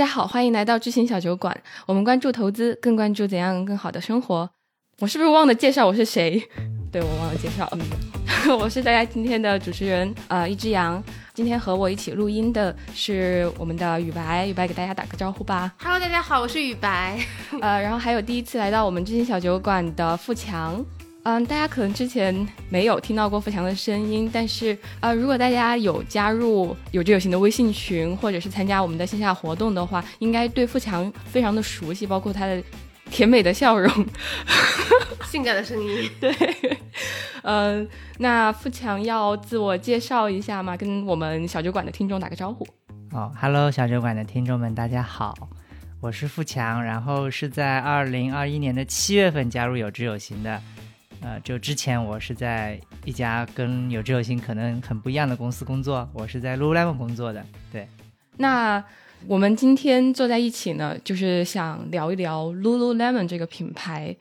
[0.00, 1.54] 家好，欢迎来到知行小酒馆。
[1.84, 4.48] 我们关注投资，更关注怎样更好的生活。
[4.98, 6.42] 我是不是忘了介绍我是谁？
[6.90, 7.70] 对我忘了介绍，
[8.58, 11.02] 我是大家今天的主持人，呃，一只羊。
[11.34, 15.70] 今天和我一起录音的是我们的雨白，雨白给大家打个招呼吧。
[15.78, 17.18] Hello，大家好，我是雨白。
[17.60, 20.82] 呃，然后还有第一次来到我们知行小酒馆的富强。
[21.22, 22.34] 嗯，大家可能之前
[22.70, 32.62] 没有听到过富强的声音，但是呃，如果大家有加入有志有行的微信群，或者是参加我们的线下活动的话，应该对富强非常的熟悉，包括他的
[33.10, 34.06] 甜美的笑容。
[35.28, 36.34] 性感的声音，对，
[37.42, 37.86] 嗯、
[38.18, 40.76] 那富强要自我介绍一下吗？
[40.76, 42.66] 跟我们小酒馆的听众打个招呼。
[43.12, 45.34] 哦，Hello，小酒馆的听众们，大家好，
[46.00, 50.60] 我是富强，然后是在二零二一年的七月份加入有志有行的。
[51.22, 57.44] 呃，就之前我是在一家跟有志有心可能很不一样的公司工作，我是在 Lululemon 工作的。
[57.70, 57.86] 对，
[58.38, 58.82] 那
[59.26, 64.16] 我们今天坐在一起呢，就是想聊一聊 Lululemon 这个品牌。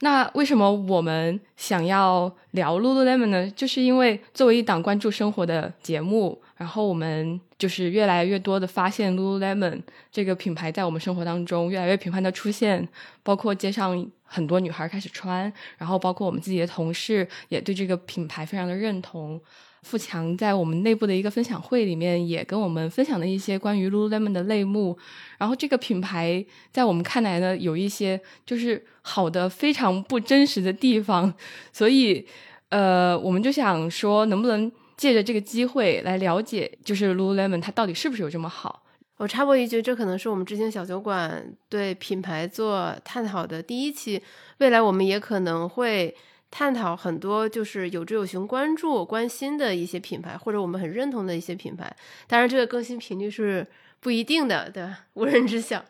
[0.00, 3.50] 那为什么我们想要聊 Lululemon 呢？
[3.50, 12.88] 就是因为作为一档关注生活的节目，然后我们就是越来越多的发现 Lululemon 这个品牌在我们生活当中越来越频繁的出现，
[13.22, 19.38] 包括街上很多女孩开始穿，然后包括我们自己的同事也对这个品牌非常的认同。
[19.82, 24.98] 富强在我们内部的一个分享会里面也跟我们分享了一些关于 Lululemon 的类目，
[25.38, 31.32] 然后这个品牌在我们看来呢，有一些就是好的非常不真实的地方，
[31.72, 32.26] 所以
[32.68, 34.70] 呃，我们就想说，能不能
[35.00, 38.82] 借着这个机会来了解，就是 Lululemon 它到底是不是有这么好？
[39.16, 44.20] 我插播一句，这可能是我们知行小酒馆对品牌做探讨的第一期，
[44.58, 46.14] 未来我们也可能会
[46.50, 51.90] 探讨很多就是有志有行关注、关心的一些品牌，或者我们很认同的一些品牌。
[52.26, 53.66] 当然，这个更新频率是
[54.00, 55.06] 不一定的，对吧？
[55.14, 55.82] 无人知晓。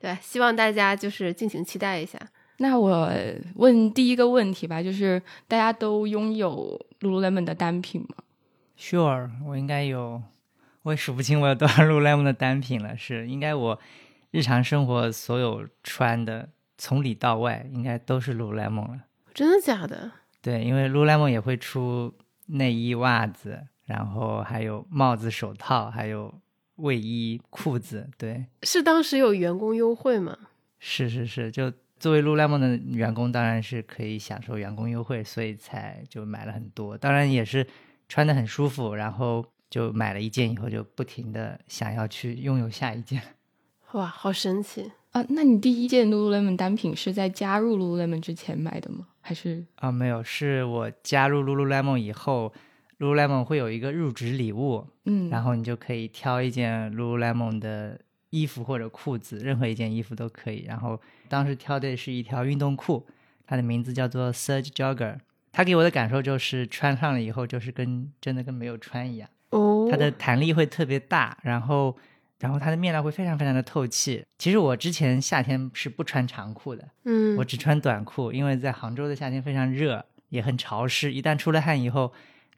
[0.00, 2.18] 对，希望大家就是敬请期待一下。
[2.56, 3.12] 那我
[3.54, 8.16] 问第一个问题吧，就是大家都拥有 Lululemon 的单品吗？
[8.78, 10.22] Sure，我应该有，
[10.82, 12.96] 我也数不清我有多少 Lululemon 的单品了。
[12.96, 13.78] 是，应该我
[14.30, 19.00] 日常生活所有穿的，从里到外应该都是 Lululemon 了。
[19.32, 20.12] 真的假的？
[20.42, 22.14] 对，因为 Lululemon 也会出
[22.46, 26.32] 内衣、袜子，然后还有帽子、手套，还有
[26.76, 28.08] 卫衣、裤子。
[28.16, 30.36] 对，是当时有员工优惠吗？
[30.78, 36.96] 是是是，就作为 Lululemon 的员工，当然是可以享受员工优惠，所以才就买了很多。
[36.96, 37.66] 当然也是
[38.08, 43.20] 穿的很舒服，然后就买了一件以后，就不停的想要去拥有下一件。
[43.92, 44.92] 哇，好神奇！
[45.12, 49.06] 啊，那你第一件 Lululemon 单品是在加入 Lululemon 之前买的吗？
[49.20, 52.52] 还是啊、没有，是我加入 Lululemon 以后
[52.98, 57.98] ，Lululemon 会有一个入职礼物，嗯，然后你就可以挑一件 Lululemon 的
[58.30, 60.64] 衣服或者裤子，任何一件衣服都可以。
[60.66, 63.06] 然后当时挑的是一条运动裤，
[63.46, 65.18] 它的名字叫做 Surge Jogger。
[65.56, 69.26] 它给我的感受就是穿上了以后，就是跟真的跟没有穿一样。
[69.48, 71.96] 哦，它的弹力会特别大，然后
[72.38, 74.22] 然后它的面料会非常非常的透气。
[74.36, 81.10] 其实我之前夏天是不穿长裤的，嗯，我只穿短裤，因为在杭州的夏天非常热，也很潮湿。
[81.10, 82.12] 一旦出了汗以后，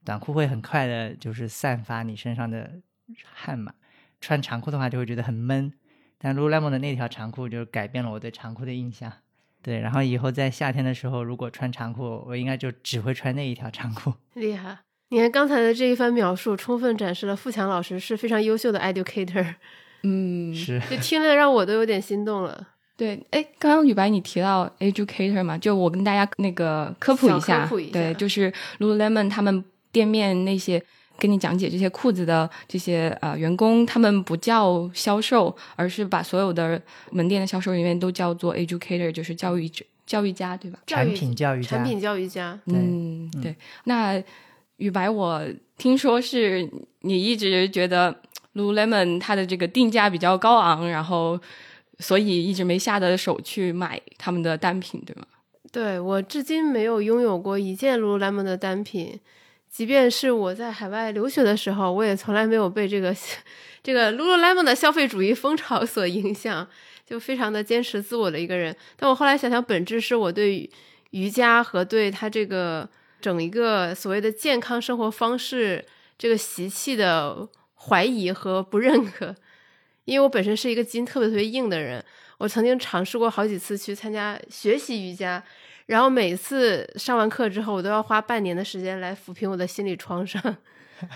[0.04, 2.80] 短裤会很快的，就是散发你身上的
[3.32, 3.72] 汗嘛。
[4.20, 5.72] 穿长裤的话就会觉得很闷。
[6.18, 9.12] 但 Lululemon 的那条长裤就改变了我对长裤的印象。
[9.68, 14.10] 对，然后以后在夏天的时候，如果穿长裤，我应该就只会穿那一条长裤。
[14.32, 14.78] 厉害！
[15.10, 19.56] 你看刚才的这一番描述，充分展示了富强老师是非常优秀的 educator，
[20.04, 22.68] 嗯，是，就听了让我都有点心动了。
[22.96, 29.62] 对，哎，刚刚雨白你提到 educator 嘛，就我跟大家那个科普一下，科普一下对，就是 Lululemon 他们
[29.92, 30.82] 店面那些
[31.18, 36.80] 跟你讲解这些裤子的这些呃员工，他们不叫销售，而是把所有的
[37.10, 40.78] 门店的销售人员都叫做 educator，就是教育者、教育家，对吧？
[40.86, 43.54] 教育产品教育家产品教育家，对嗯，对。
[43.84, 44.22] 那
[44.76, 45.44] 雨白，我
[45.76, 46.70] 听说是
[47.00, 48.14] 你一直觉得
[48.54, 51.38] Lululemon 它的这个定价比较高昂，然后
[51.98, 55.26] 所以一直没下得手去买他们的单品，对吗？
[55.70, 59.20] 对我至今没有拥有过一件 Lululemon 的单品，
[59.70, 63.14] 即便是我在海外留学的时候，我也从来没有被这个
[63.82, 66.68] 这个 Lululemon 的消费主义风潮所影响，
[67.06, 68.74] 就非常的坚持自我的一个人。
[68.96, 70.68] 但我后来想想，本质是我对
[71.10, 72.88] 瑜伽和对他这个
[73.20, 75.84] 整一个所谓的健康生活方式
[76.16, 79.34] 这个习气的怀疑和不认可。
[80.04, 82.02] 因为我本身是一个筋特别特别硬的人，
[82.38, 85.44] 我曾经尝试过好几次去参加学习瑜伽，
[85.88, 90.56] 然后每次上完课之后，我都要花半年的时间来抚平我的心理创伤。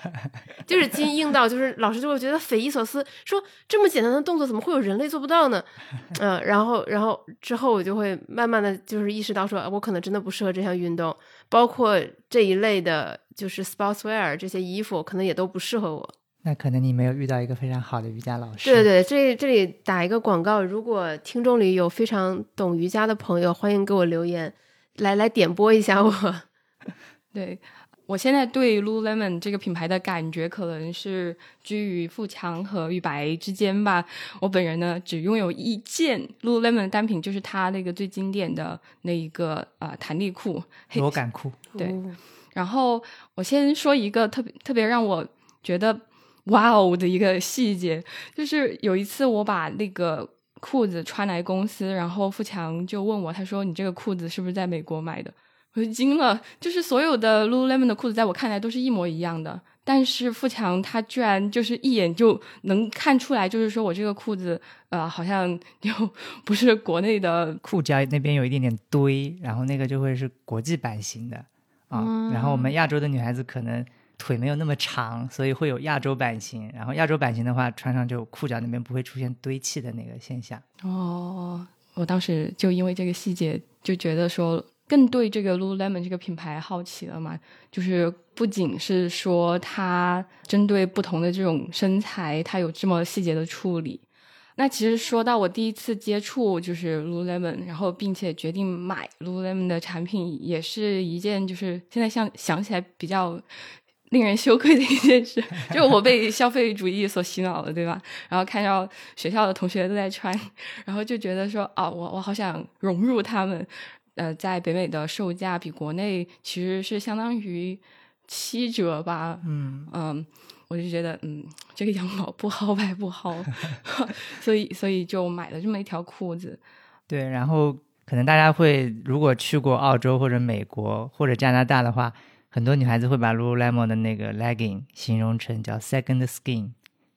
[0.65, 5.63] 就是筋硬到，就是老师就会觉得匪夷所思，说这么简单的动作怎么会有人类做不到呢？
[6.21, 11.15] 嗯，然后，然后之后我就会慢慢的就是意识到，说我可能真的不适合这项运动，
[11.49, 16.15] 包括这一类的，就是 sportswear 这些衣服，可能也都不适合我。
[16.43, 18.71] 那可能你没有遇到一个非常好的瑜伽老师。
[18.71, 24.53] 对对，这里这里打一个广告，如果听众里有非常懂瑜伽的朋友，欢迎给我留言，
[24.97, 26.13] 来来点播一下我。
[27.33, 27.59] 对。
[28.07, 34.05] 我现在对 Lululemon 这个品牌的感觉可能是居于富强和玉白之间吧。
[34.41, 40.63] 我本人呢，只拥有一件 Lululemon 单品，就是它那个最经典的那一个呃弹力裤，
[40.97, 41.51] 螺杆裤。
[41.79, 41.95] 对。
[42.53, 43.03] 然后
[43.37, 45.27] 我先说一个特别特别让我
[45.63, 45.99] 觉得
[46.45, 48.03] 哇哦的一个细节，
[48.35, 50.29] 就是有一次我把那个
[50.61, 55.33] 裤子穿来公司，然后富强就问我，他说：“你这个裤子是不是在美国买的？”
[55.75, 64.61] 我就惊了，就是所有的 Lululemon 的裤子，在我看来都是一模一样的，但是富强他居然就是一眼就能看出来，就是说我这个裤子，
[64.91, 65.91] 呃，好像就
[66.45, 67.57] 不是国内的。
[67.63, 71.37] 裤脚那边有一点点堆，然后那个就会是国际版型的
[71.89, 73.83] 啊，然后我们亚洲的女孩子可能
[74.25, 80.63] 腿没有那么长，所以会有亚洲版型，然后亚洲版型的话，穿上就裤脚那边不会出现堆砌的那个现象。
[80.83, 84.65] 哦，我当时就因为这个细节就觉得说。
[84.89, 87.39] 更对这个 Lululemon 这个品牌好奇了嘛？
[87.71, 93.99] 就是不仅是说它针对不同的这种身材，它有这么细节的处理。
[94.57, 103.41] 那其实说到我第一次接触就是 Lululemon，然后并且决定买 Lululemon 的产品，也是一件就是现在想想起来比较
[104.13, 105.45] 令人羞愧的一件事，
[105.75, 108.01] 就我被消费主义所洗脑了，对吧？
[108.29, 110.33] 然后看到学校的同学都在穿，
[110.87, 113.67] 然后就觉得说啊，我我好想融入他们。
[114.15, 117.79] 呃，在北美的售价比国内其实是相当于
[118.29, 119.41] 七折吧。
[119.47, 120.27] 嗯嗯，
[120.69, 121.43] 我就觉得，嗯，
[121.75, 123.35] 这个羊毛不薅白不薅，
[124.39, 126.61] 所以所以就买了这么一条裤子。
[127.09, 127.73] 对，然后
[128.05, 132.13] 可能大家会如果去过澳洲或者美国或者加拿大的话，
[132.55, 136.73] 很多女孩子会把 Lululemon 的那个 legging 形容成叫 second skin，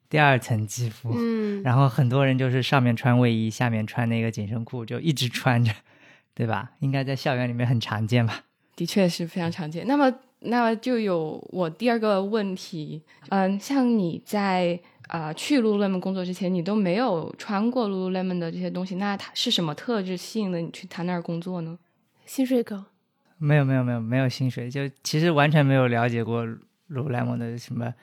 [0.10, 1.12] 第二层肌肤。
[1.14, 5.74] 嗯，然后很多人就是上面穿卫衣，下面穿那个紧身裤，就一直穿着。
[6.34, 6.72] 对吧？
[6.80, 8.44] 应该在校园里面很常见吧？
[8.76, 9.86] 的确是非常常见。
[9.88, 14.78] 那么，那么就有我第二个问题，嗯，像你在
[15.08, 21.78] 啊去 Lululemon 工作之前，你都没有穿过 Lululemon 的这些东西，那它是什么特质吸引了你去他那儿工作呢？
[22.26, 22.84] 薪水高？
[23.38, 26.46] 没有，没有，没有，没有薪水，就其实完全没有了解过
[26.90, 27.94] Lululemon 的什么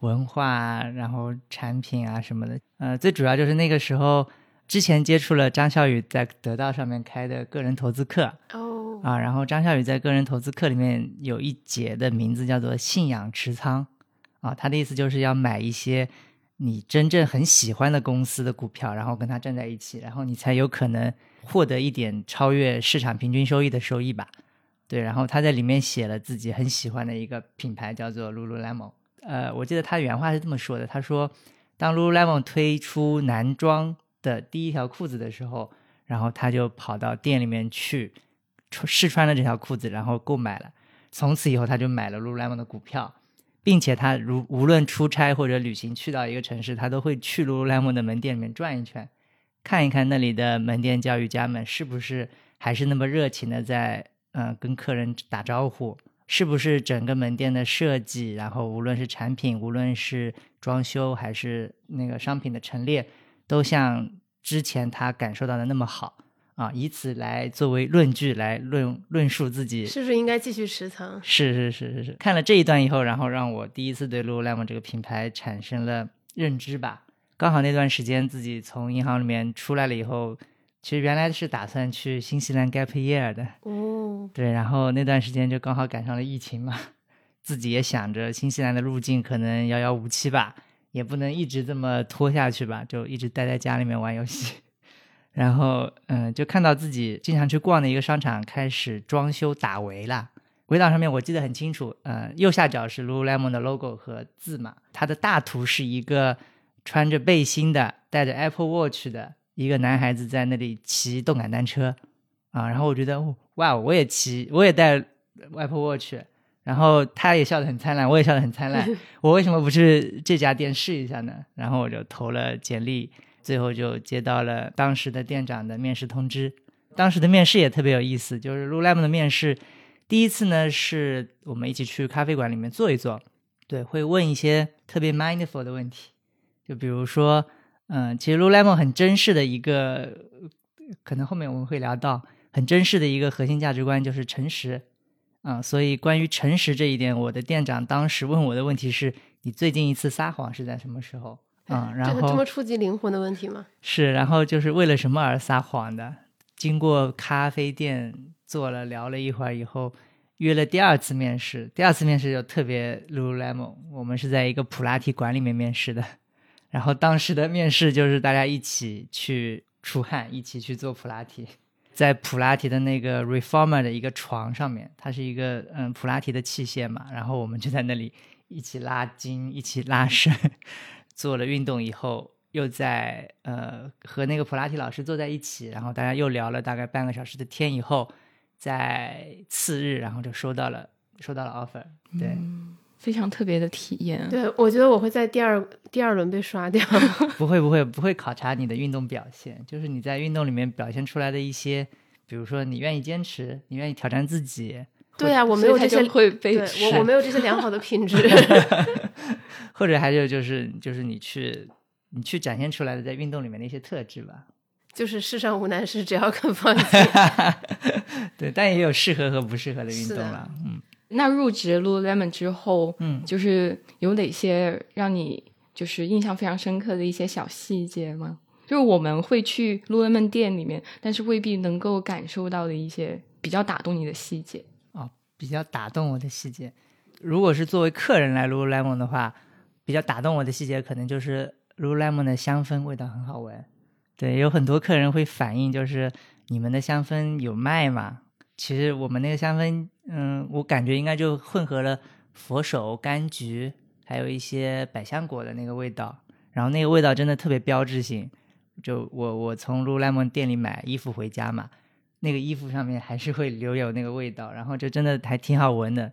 [0.00, 2.58] 文化，然后产品啊什么的。
[2.78, 4.28] 呃，最主要就是那个时候。
[4.68, 13.86] 之前接触了张笑宇在得到上面开的个人投资课哦啊，然后张笑宇在个人投资课里面有一节的名字叫做“信仰持仓”，
[14.40, 16.08] 啊，他的意思就是要买一些
[16.56, 21.12] 你真正很喜欢的公司的股票，然后跟他站在一起，然后你才有可能
[21.42, 24.26] 获得一点超越市场平均收益的收益吧。
[24.92, 28.92] 对，然后他在里面写了自己很喜欢的一个品牌叫做 Lululemon，
[29.22, 31.30] 呃，我记得他原话是这么说的，他说，
[31.78, 33.96] 当 Lululemon 推出男装。
[34.22, 35.68] 的第一条裤子的时候，
[36.06, 38.12] 然后他就跑到店里面去
[38.70, 40.70] 试穿了这条裤子，然后购买了。
[41.10, 43.12] 从此以后，他就买了 Lululemon 的股票，
[43.64, 49.08] 并且他如无论出差或者旅行去到一个城市，他都会去 Lululemon 的门店里面转一圈，
[49.64, 55.96] 看一看那里的门店教育家们是不是还是那么热情的在嗯跟客人打招呼，
[56.26, 63.06] 是不是整个门店的设计，然后无论是产品，无论是装修还是那个商品的陈列。
[63.46, 64.08] 都像
[64.42, 66.16] 之前他感受到的那么好
[66.54, 71.20] 啊，以此来作为论据来论论述自己是不是应该继续持仓？
[71.22, 72.12] 是是是是是。
[72.12, 77.02] 看了这一段以后，然后让我第一次对 Lululemon 这个品牌产生了认知吧。
[77.36, 80.38] 刚好那段时间自己从银行里面出来了以后，
[80.82, 84.28] 其实原来是打算去新西兰 gap year 的哦。
[84.34, 86.78] 对，然后那段时间就刚好赶上了疫情嘛，
[87.42, 90.54] 自己也想着新西兰的入境可能遥遥无期吧。
[90.90, 94.56] 也不能一直这么拖下去吧，就一直待在家里面玩游戏，
[95.32, 100.28] 然后嗯，就看到自己经常去逛的一个商场开始装修打围了。
[100.66, 106.36] 围挡上面我记得很清楚，呃，右下角是 Lululemon 的 logo 和字嘛，它的大图是一个
[106.84, 111.94] 穿着背心的、戴着 Apple Watch 的一个男孩子在那里骑动感单车
[112.50, 113.22] 啊，然后我觉得
[113.56, 115.02] 哇，我也骑，我也带
[115.54, 116.14] Apple Watch。
[116.64, 118.88] 然后他也笑得很灿烂，我也笑得很灿烂。
[119.20, 121.44] 我为什么不去这家店试一下呢？
[121.56, 123.10] 然后我就投了简历，
[123.42, 126.52] 最后就接到了当时的店长的面试通知。
[126.94, 129.58] 当时的面试也特别有意思，就是 Lululemon 的面试，
[130.06, 133.20] 第一次呢是我们一起去咖啡馆里面坐一坐，
[133.66, 136.12] 对，会问一些特别 mindful 的问题，
[136.64, 137.44] 就比如说，
[137.88, 140.28] 嗯，其实 Lululemon 很珍视的一个，
[141.02, 142.22] 可能后面我们会聊到，
[142.52, 144.80] 很珍视的一个核心价值观就是诚实，
[145.42, 149.12] 啊、所以关于诚实这一点，我的店长当时问我的问题是：
[149.42, 151.38] 你最近一次撒谎是在什么时候？
[151.66, 153.66] 啊、然这个这么触及灵魂的问题吗？
[153.80, 156.14] 是，然后就是为了什么而撒谎的？
[156.56, 158.12] 经过咖啡店
[158.46, 159.92] 坐了聊了一会儿以后，
[160.38, 161.70] 约了第二次面试。
[161.74, 166.04] 第二次面试就特别 Lululemon，我们是在一个普拉提馆里面面试的。
[166.72, 171.46] 然后当时的面试就是大家一起去出汗，一起去做普拉提，
[171.92, 178.10] 在普拉提的那个 Reformer 的一个床上面，它是一个嗯普拉提的器械嘛，然后我们就在那里
[178.48, 180.34] 一起拉筋，一起拉伸，
[181.14, 188.10] 做了运动以后，又在呃和那个普拉提老师坐在一起，然后大家又聊了大概半个小时的天以后，
[188.56, 190.88] 在次日，然后就收到了
[191.20, 191.84] 收到了 offer，
[192.18, 192.38] 对。
[193.02, 194.28] 非常特别的体验。
[194.30, 196.80] 对，我觉得我会在第二第二轮被刷掉。
[197.36, 201.84] 不会不会不会考察你的运动表现，就是你在运动里面表现出来的一些，
[202.28, 204.86] 比如说你愿意坚持，你愿意挑战自己，
[205.18, 208.16] 对呀、我没有这些，会被我我没有这些良好的品质。
[209.74, 211.68] 或者还有就是就是你去
[212.10, 214.46] 你去展现出来的在运动里面的一些特质吧。
[214.94, 216.84] 就是世上无难事，只要肯放弃。
[218.38, 220.48] 对，但也有适合和不适合的运动了。
[220.64, 220.80] 嗯
[221.12, 225.42] 那入职 Lululemon 之后，嗯，就是有哪些让你
[225.74, 228.38] 就是印象非常深刻的一些小细节吗？
[228.66, 235.10] 就是我们会去 Lululemon 店里面，但是未必能够感受到的一些比较打动你的细节哦。
[235.36, 236.72] 比较打动我的细节。
[237.20, 239.34] 如果是作为客人来 Lululemon 的话，
[239.84, 243.64] 比较打动我的细节可能就是 Lululemon 的香氛味道很好闻。
[244.16, 246.10] 对，有很多客人会反映，就是
[246.48, 248.20] 你们的香氛有卖吗？
[248.56, 251.98] 其实我们那个香氛，嗯，我感觉应该就混合了
[252.32, 253.72] 佛手、柑橘，
[254.04, 256.18] 还有一些百香果的那个味道。
[256.52, 258.30] 然后那个味道真的特别标志性。
[258.82, 261.70] 就我我从 Lululemon 店里买衣服回家嘛，
[262.20, 266.10] 那个衣服上面还是会留有那个味道，然后就真的还挺好闻的。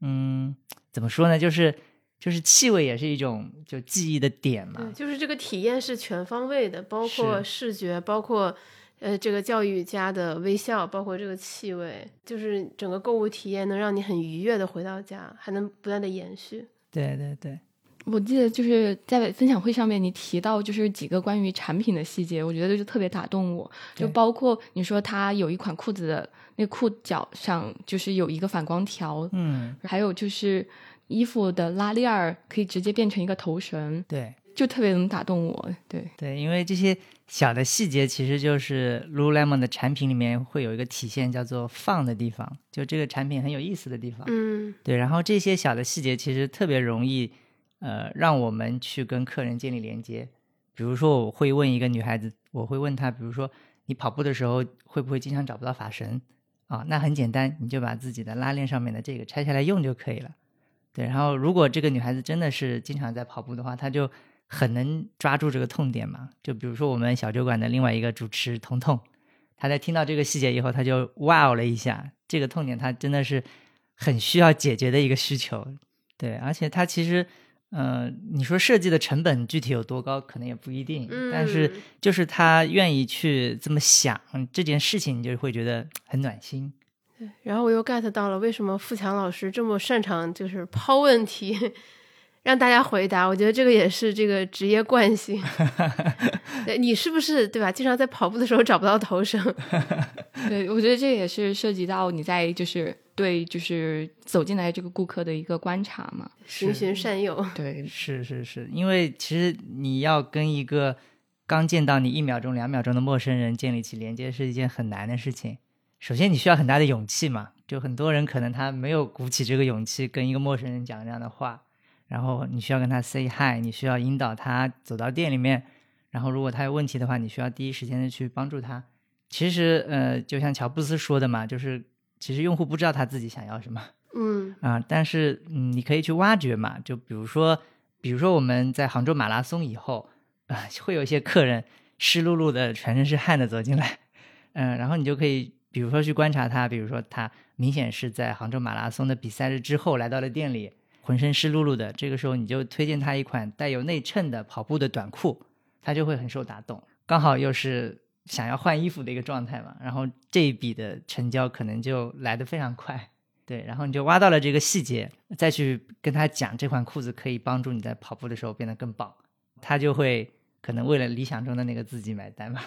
[0.00, 0.54] 嗯，
[0.90, 1.38] 怎么说呢？
[1.38, 1.74] 就是
[2.18, 4.80] 就是气味也是一种就记忆的点嘛。
[4.82, 8.54] 对，就是这个体验是全方位的，包括视觉，包括
[9.02, 16.64] 呃这个教育家的微笑，包括这个气味，就是整个购物体验能让你很愉悦的回到家，还能不断的延续。
[16.92, 17.58] 对对对，
[18.04, 23.68] 我记得就是在分享会上面，你提到就是几个关于产品的细节，我觉得就特别打动我。
[23.94, 30.64] 就包括你说它有一款裤子的那裤脚上就是有一个反光条，嗯，还有就是
[31.08, 35.70] 衣服的拉链儿可以直接变成一个头绳，对就特别能打动我。
[35.88, 36.96] 对，对，因为这些
[37.32, 44.22] 小的细节其实就是 Lululemon 的产品里面会有一个体现，叫做放的地方，就这个产品很有意思的地方。
[44.26, 47.32] 嗯，对，然后这些小的细节其实特别容易，
[47.78, 50.28] 呃，让我们去跟客人建立连接。
[50.74, 53.50] 比如说，我会问一个女孩子，我会问她，比如说
[53.86, 56.20] 你跑步的时候会不会经常找不到发绳
[56.66, 56.84] 啊？
[56.86, 60.32] 那很简单，你就把自己的拉链上面的这个拆下来用就可以了。
[60.92, 64.10] 对，然后如果这个女孩子真的是经常在跑步的话，她就
[64.52, 66.28] 很能抓住这个痛点嘛。
[66.42, 69.00] 就比如说我们小酒馆的另外一个主持彤彤，
[69.56, 73.42] 他在听到这个细节以后，他就哇哦了一下，这个痛点他真的是
[73.94, 75.66] 很需要解决的一个需求。
[76.18, 77.26] 对，而且他其实，
[77.70, 84.20] 呃，你说设计的成本具体有多高，可能也不一定，但是嗯就是他愿意去这么想
[84.52, 86.72] 这件事情，你就会觉得很暖心。
[87.18, 91.56] 对然后我又 get 到了为什么富强老师这么擅长就是抛问题，
[92.42, 93.26] 让大家回答。
[93.26, 95.42] 我觉得这个也是这个职业惯性。
[96.66, 97.70] 对你是不是对吧？
[97.70, 99.40] 经常在跑步的时候找不到头绳？
[100.48, 106.30] 对，我觉得这也是涉及到你在就是对就是走进来这个顾客的一个观察嘛。
[106.46, 107.44] 循循善诱。
[107.54, 110.96] 对， 是是是，因为其实你要跟一个
[111.46, 115.58] 刚见到你一秒钟、两秒钟的陌生人建立起连接，是一件很难的事情。
[115.98, 121.62] 首先，你需要很大的勇气嘛，就很多人可能他没有鼓起这个勇气跟一个陌生人讲这样的话，
[122.12, 125.62] 然后你需要跟他 say hi，你需要引导他走到店里面，
[126.10, 128.84] 然后如果他有问题的话，你需要第一时间的去帮助他。
[129.30, 131.82] 其实，呃，就像乔布斯说的嘛，就是
[132.20, 133.82] 其实用户不知道他自己想要什么，
[134.14, 137.58] 嗯啊，但是嗯，你可以去挖掘嘛，就比如说，
[138.02, 140.10] 比如说我们在杭州马拉松以后，
[140.48, 141.64] 啊、会有一些客人
[141.96, 143.98] 湿漉漉的，全身是汗的走进来，
[144.52, 155.44] 嗯，然后你就可以，比如说去观察他，比如说他明显是在杭州马拉松的比赛日之后来到了店里，浑身湿漉漉的，这个时候你就推荐他一款带有内衬的跑步的短裤，
[155.82, 163.10] 他就会很受打动，刚好又是想要换衣服的一个状态嘛，然后这一笔的成交可能就来得非常快。
[163.44, 169.12] 对，然后你就挖到了这个细节，再去跟他讲这款裤子可以帮助你在跑步的时候变得更棒，
[169.60, 170.30] 他就会
[170.60, 172.62] 可能为了理想中的那个自己买单嘛。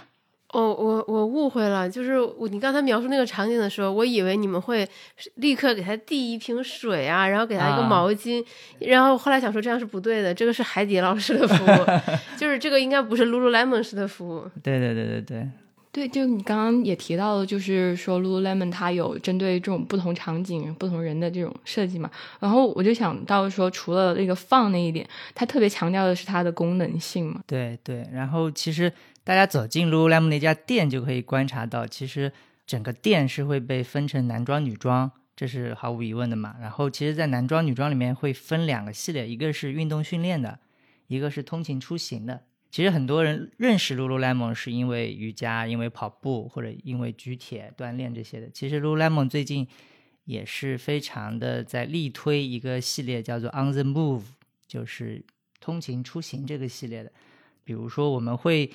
[0.55, 4.87] 哦，我我误会了，就是我你刚才描述那个场景的时候，我以为你们会
[5.35, 8.41] 立刻给他递一瓶水啊，然后给他一个毛巾，
[8.79, 11.85] 然后后来想说这样是不对的，这个是海底捞式的服务，
[12.39, 14.49] 就是这个应该不是 Lululemon 式的服务。
[14.63, 15.49] 对对对对对。
[15.91, 22.11] 对，就你刚刚也提到了，就是说 Lululemon 它有针对这种不同场景、不同人的这种设计嘛。
[22.41, 27.39] 然后我就想到说，除了那个放那一点，它特别强调的是它的功能性嘛。
[27.47, 28.05] 对对。
[28.11, 28.91] 然后其实
[29.25, 32.31] 大家走进 Lululemon 那家店就可以观察到，其实
[32.67, 36.55] 整个店是会被分成男装、女装，这是毫无疑问的嘛。
[36.61, 40.59] 然后其实，在男装、女装里面会分两个系列，一个是运动训练的，
[41.07, 42.43] 一个是通勤出行的。
[42.69, 48.47] 其实很多人认识 Lululemon 是因为瑜伽、因为跑步或者因为举铁锻炼这些的。
[48.53, 49.67] 其实 Lululemon 最近
[50.25, 54.21] 也是非常的在力推一个系列，叫做 On the Move，
[54.67, 55.25] 就是
[55.59, 57.11] 通勤出行这个系列的。
[57.63, 58.69] 比如说，我们会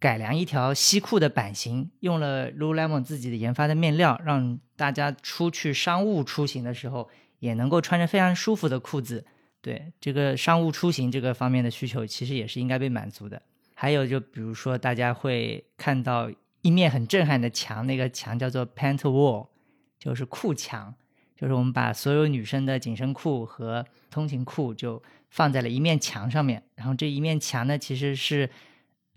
[0.00, 7.08] 改良一条西裤的版型，用了 Lululemon 自己的研发的面料，让大家出去商务出行的时候
[7.40, 9.26] 也能够穿着非常舒服的裤子。
[9.60, 13.42] 对这个商务出行这个方面的需求，其实也是应该被满足的。
[13.74, 16.30] 还有，就比如说，大家会看到
[16.62, 19.48] 一面很震撼的墙，那个墙叫做 Pant Wall，
[19.98, 20.94] 就是裤墙，
[21.36, 26.62] 就是我们把所有女生的紧身裤和通勤裤就放在了一面墙上面。
[26.76, 28.48] 然后这一面墙呢，其实是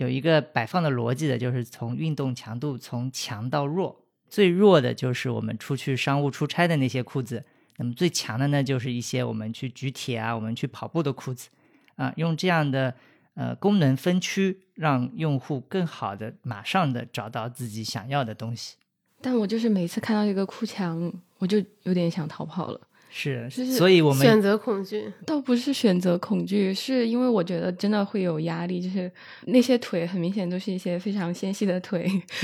[0.01, 7.45] 有一个摆放的逻辑的，就是从运动强度从强到弱，最弱的就是我们出去商务出差的那些裤子。
[7.77, 11.49] 那么最强的呢，就是一些我们去举铁啊，我们去跑步的裤子，
[11.97, 12.95] 啊，用这样的
[13.35, 18.77] 呃功能分区，让用户更好的马上的找到自己想要的东西。
[19.21, 22.81] 但我就是每次看到这个裤墙，我就有点想逃跑了。
[23.13, 29.11] 是，所以我们选择恐惧倒不是选择恐惧，是因为我觉得真的会有压力，就是
[29.47, 32.09] 那些腿很明显都是一些非常纤细的腿，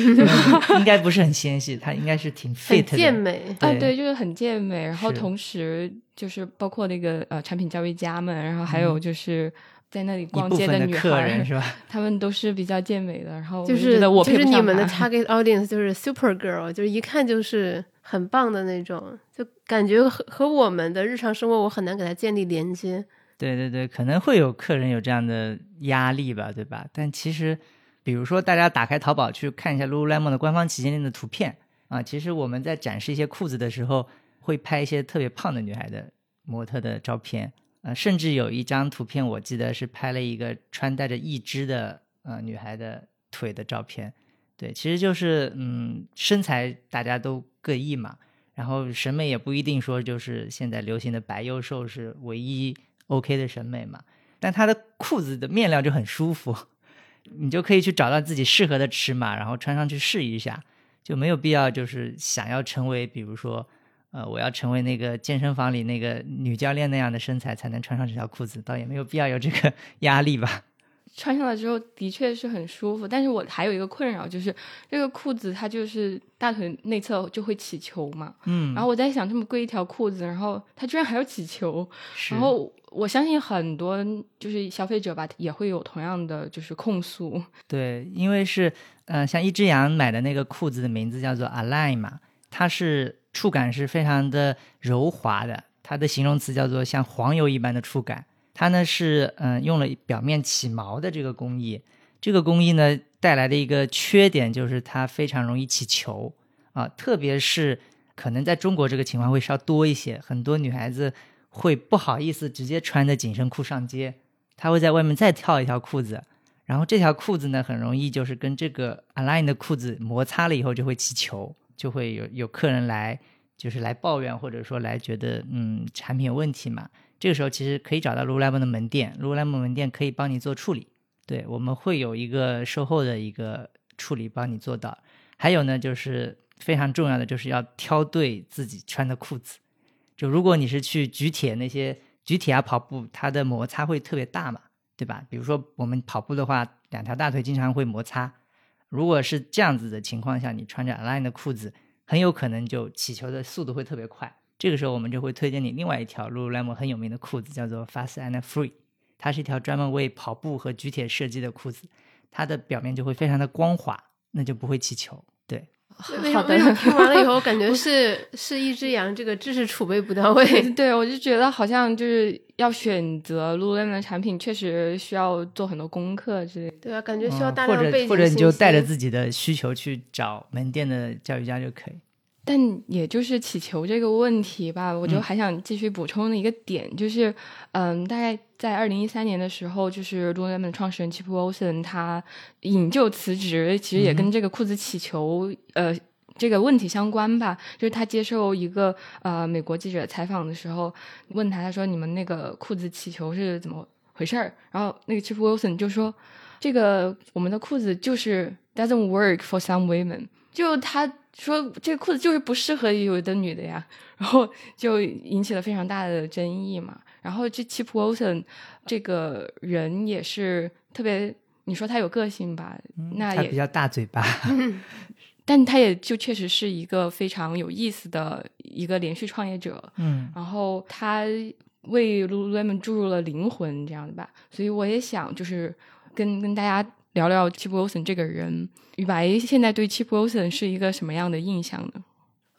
[0.78, 4.84] 应该不是很纤细，它应该是挺 fit 的，健美啊，对，就是很健美。
[4.84, 9.52] 然后同时就是包括那个呃产品教育家们，然后还有就是
[9.90, 11.64] 在那里逛街的女孩是吧？
[11.88, 13.32] 他们都是比较健美的。
[13.32, 17.84] 然后就是我就是你们的 target audience 就是 super girl，就是一看就是。
[18.10, 23.04] 很棒的那种，就感觉和和我们的日常生活，我很难给他建立连接。
[23.38, 26.88] 对对对，可能会有客人有这样的压力吧，对吧？
[26.94, 27.60] 但其实，
[28.04, 31.58] 比如说大家打开淘宝去看一下 Lululemon 的官方旗舰店的图片
[31.90, 34.08] 啊，其实我们在展示一些裤子的时候，
[34.40, 36.10] 会拍一些特别胖的女孩的
[36.44, 37.52] 模特的照片
[37.88, 44.14] 啊，甚至有一张图片，我记得是拍了一个穿戴着一只的呃女孩的腿的照片。
[44.58, 48.18] 对，其实就是嗯，身材大家都各异嘛，
[48.56, 52.76] 然后审美也不一定说就是现在流行的白幼瘦是唯一
[53.08, 54.04] OK 的审美嘛。
[54.38, 56.54] 但它的裤子的面料就很舒服，
[57.40, 60.62] 你就可以去找到自己适合的尺码，然后穿上去试一下，
[61.02, 63.66] 就没有必要就是想要成为，比如说，
[64.12, 70.64] 呃，我要成为那个健身房里那个女教练那样的身材才能穿上这条裤子，倒也没有必要有这个 压力吧。
[71.16, 74.56] 穿上了之后的确是很舒服，但是我还有一个困扰，就是
[74.88, 81.90] 这个裤子它就是大腿内侧就会起球嘛，嗯，然后我在想这么贵一条裤子，然后它居然还要起球，
[82.30, 83.98] 然后我相信很多
[84.38, 88.72] 就是消费者吧也会有同样的就是控诉， 对，因为是
[89.06, 92.20] 呃像一只羊买的那个裤子的名字叫做 Align 嘛，
[92.52, 98.26] 它是触感是非常的柔滑的，它的形容词叫做像黄油一般的触感。
[98.56, 101.80] 它呢是嗯用了表面起毛的这个工艺，
[102.20, 106.34] 这个工艺呢带来的一个缺点就是它非常容易起球
[106.74, 107.80] 啊，特别是
[108.16, 111.14] 可能在中国这个情况会稍多一些，很多女孩子
[111.50, 114.16] 会不好意思直接穿着紧身裤上街，
[114.56, 116.24] 她会在外面再跳一条裤子，
[116.66, 123.18] 然后这条裤子呢很容易就是跟这个 Align 的裤子摩擦了以后就会起球，就会有有客人来
[123.56, 126.90] 就是来抱怨或者说来觉得嗯产品有问题嘛。
[127.20, 130.88] 这个时候其实可以找到 Lululemon 的门店，Lululemon 门店可以帮你做处理。
[131.26, 134.98] 对，我们会有一个售后的一个处理帮你做到。
[135.38, 139.60] 还有呢，就是非常重要的，就是要挑对自己穿的裤子。
[140.16, 144.62] 就如果你是去举铁那些举铁啊跑步，它的摩擦会特别大嘛，
[144.96, 145.24] 对吧？
[145.30, 148.32] 比如说我们跑步的话，两条大腿经常会摩擦。
[148.90, 151.74] 如果是这样子的情况下，你穿着 Align 的裤子，
[152.06, 154.34] 很有可能就起球的速度会特别快。
[154.58, 158.72] 这个时候，我们就会推荐你另外一条 Lululemon 很有名的裤子，叫做 Fast and Free。
[159.18, 161.88] 它是一条专门为跑步和举铁设计的裤子，
[162.32, 165.24] 它的表面就会非常的光滑那就不会起球。
[166.08, 170.46] 对，为什好的么为什么听完了以后 感觉是是一只羊这个知识储备不到位？
[170.76, 176.78] 对，我就觉得好像就是要选择 Lululemon 的产品，确实需要做很多功课之类的。
[176.82, 181.96] 对啊，感觉需要大量背景者或者你就带着自己的需求去找门店的教育家就可以。
[182.48, 187.34] 但也就是乞求这个问题吧，我就嗯还想继续补充的一个点，就是，
[187.74, 192.24] 嗯，大概在二零一三年的时候，就是 Lululemon 的创始人 Chip Wilson 他
[192.62, 195.94] 引咎辞职，其实也跟这个裤子乞求，呃。
[196.40, 200.94] 这个问题相关吧，就是他接受一个呃美国记者采访的时候，
[201.30, 203.84] 问他，他说你们那个裤子乞求是怎么
[204.14, 204.54] 回事儿？
[204.70, 206.14] 然后那个 Chip Wilson 就说，
[206.60, 211.06] 这个我们的裤子就是 doesn't work for some women，就他
[211.38, 213.86] 说这个裤子就是不适合有的女的呀，
[214.18, 217.00] 然后就引起了非常大的争议嘛。
[217.22, 218.44] 然后这 Chip Wilson
[218.84, 221.32] 这个人也是特别，
[221.66, 222.76] 你说他有个性吧，
[223.14, 224.26] 那也他比较大嘴巴，
[225.46, 231.22] 但他也就确实是一个非常有意思的一个连续创业者，嗯然后他
[231.82, 234.28] 为 Lululemon 注入了灵魂，这样的吧。
[234.50, 235.76] 所以我也想就是
[236.16, 238.70] 跟跟大家聊聊 Chip Wilson 这个人。
[238.98, 242.04] 雨白现在对 Chip Wilson 是一个什么样的印象呢？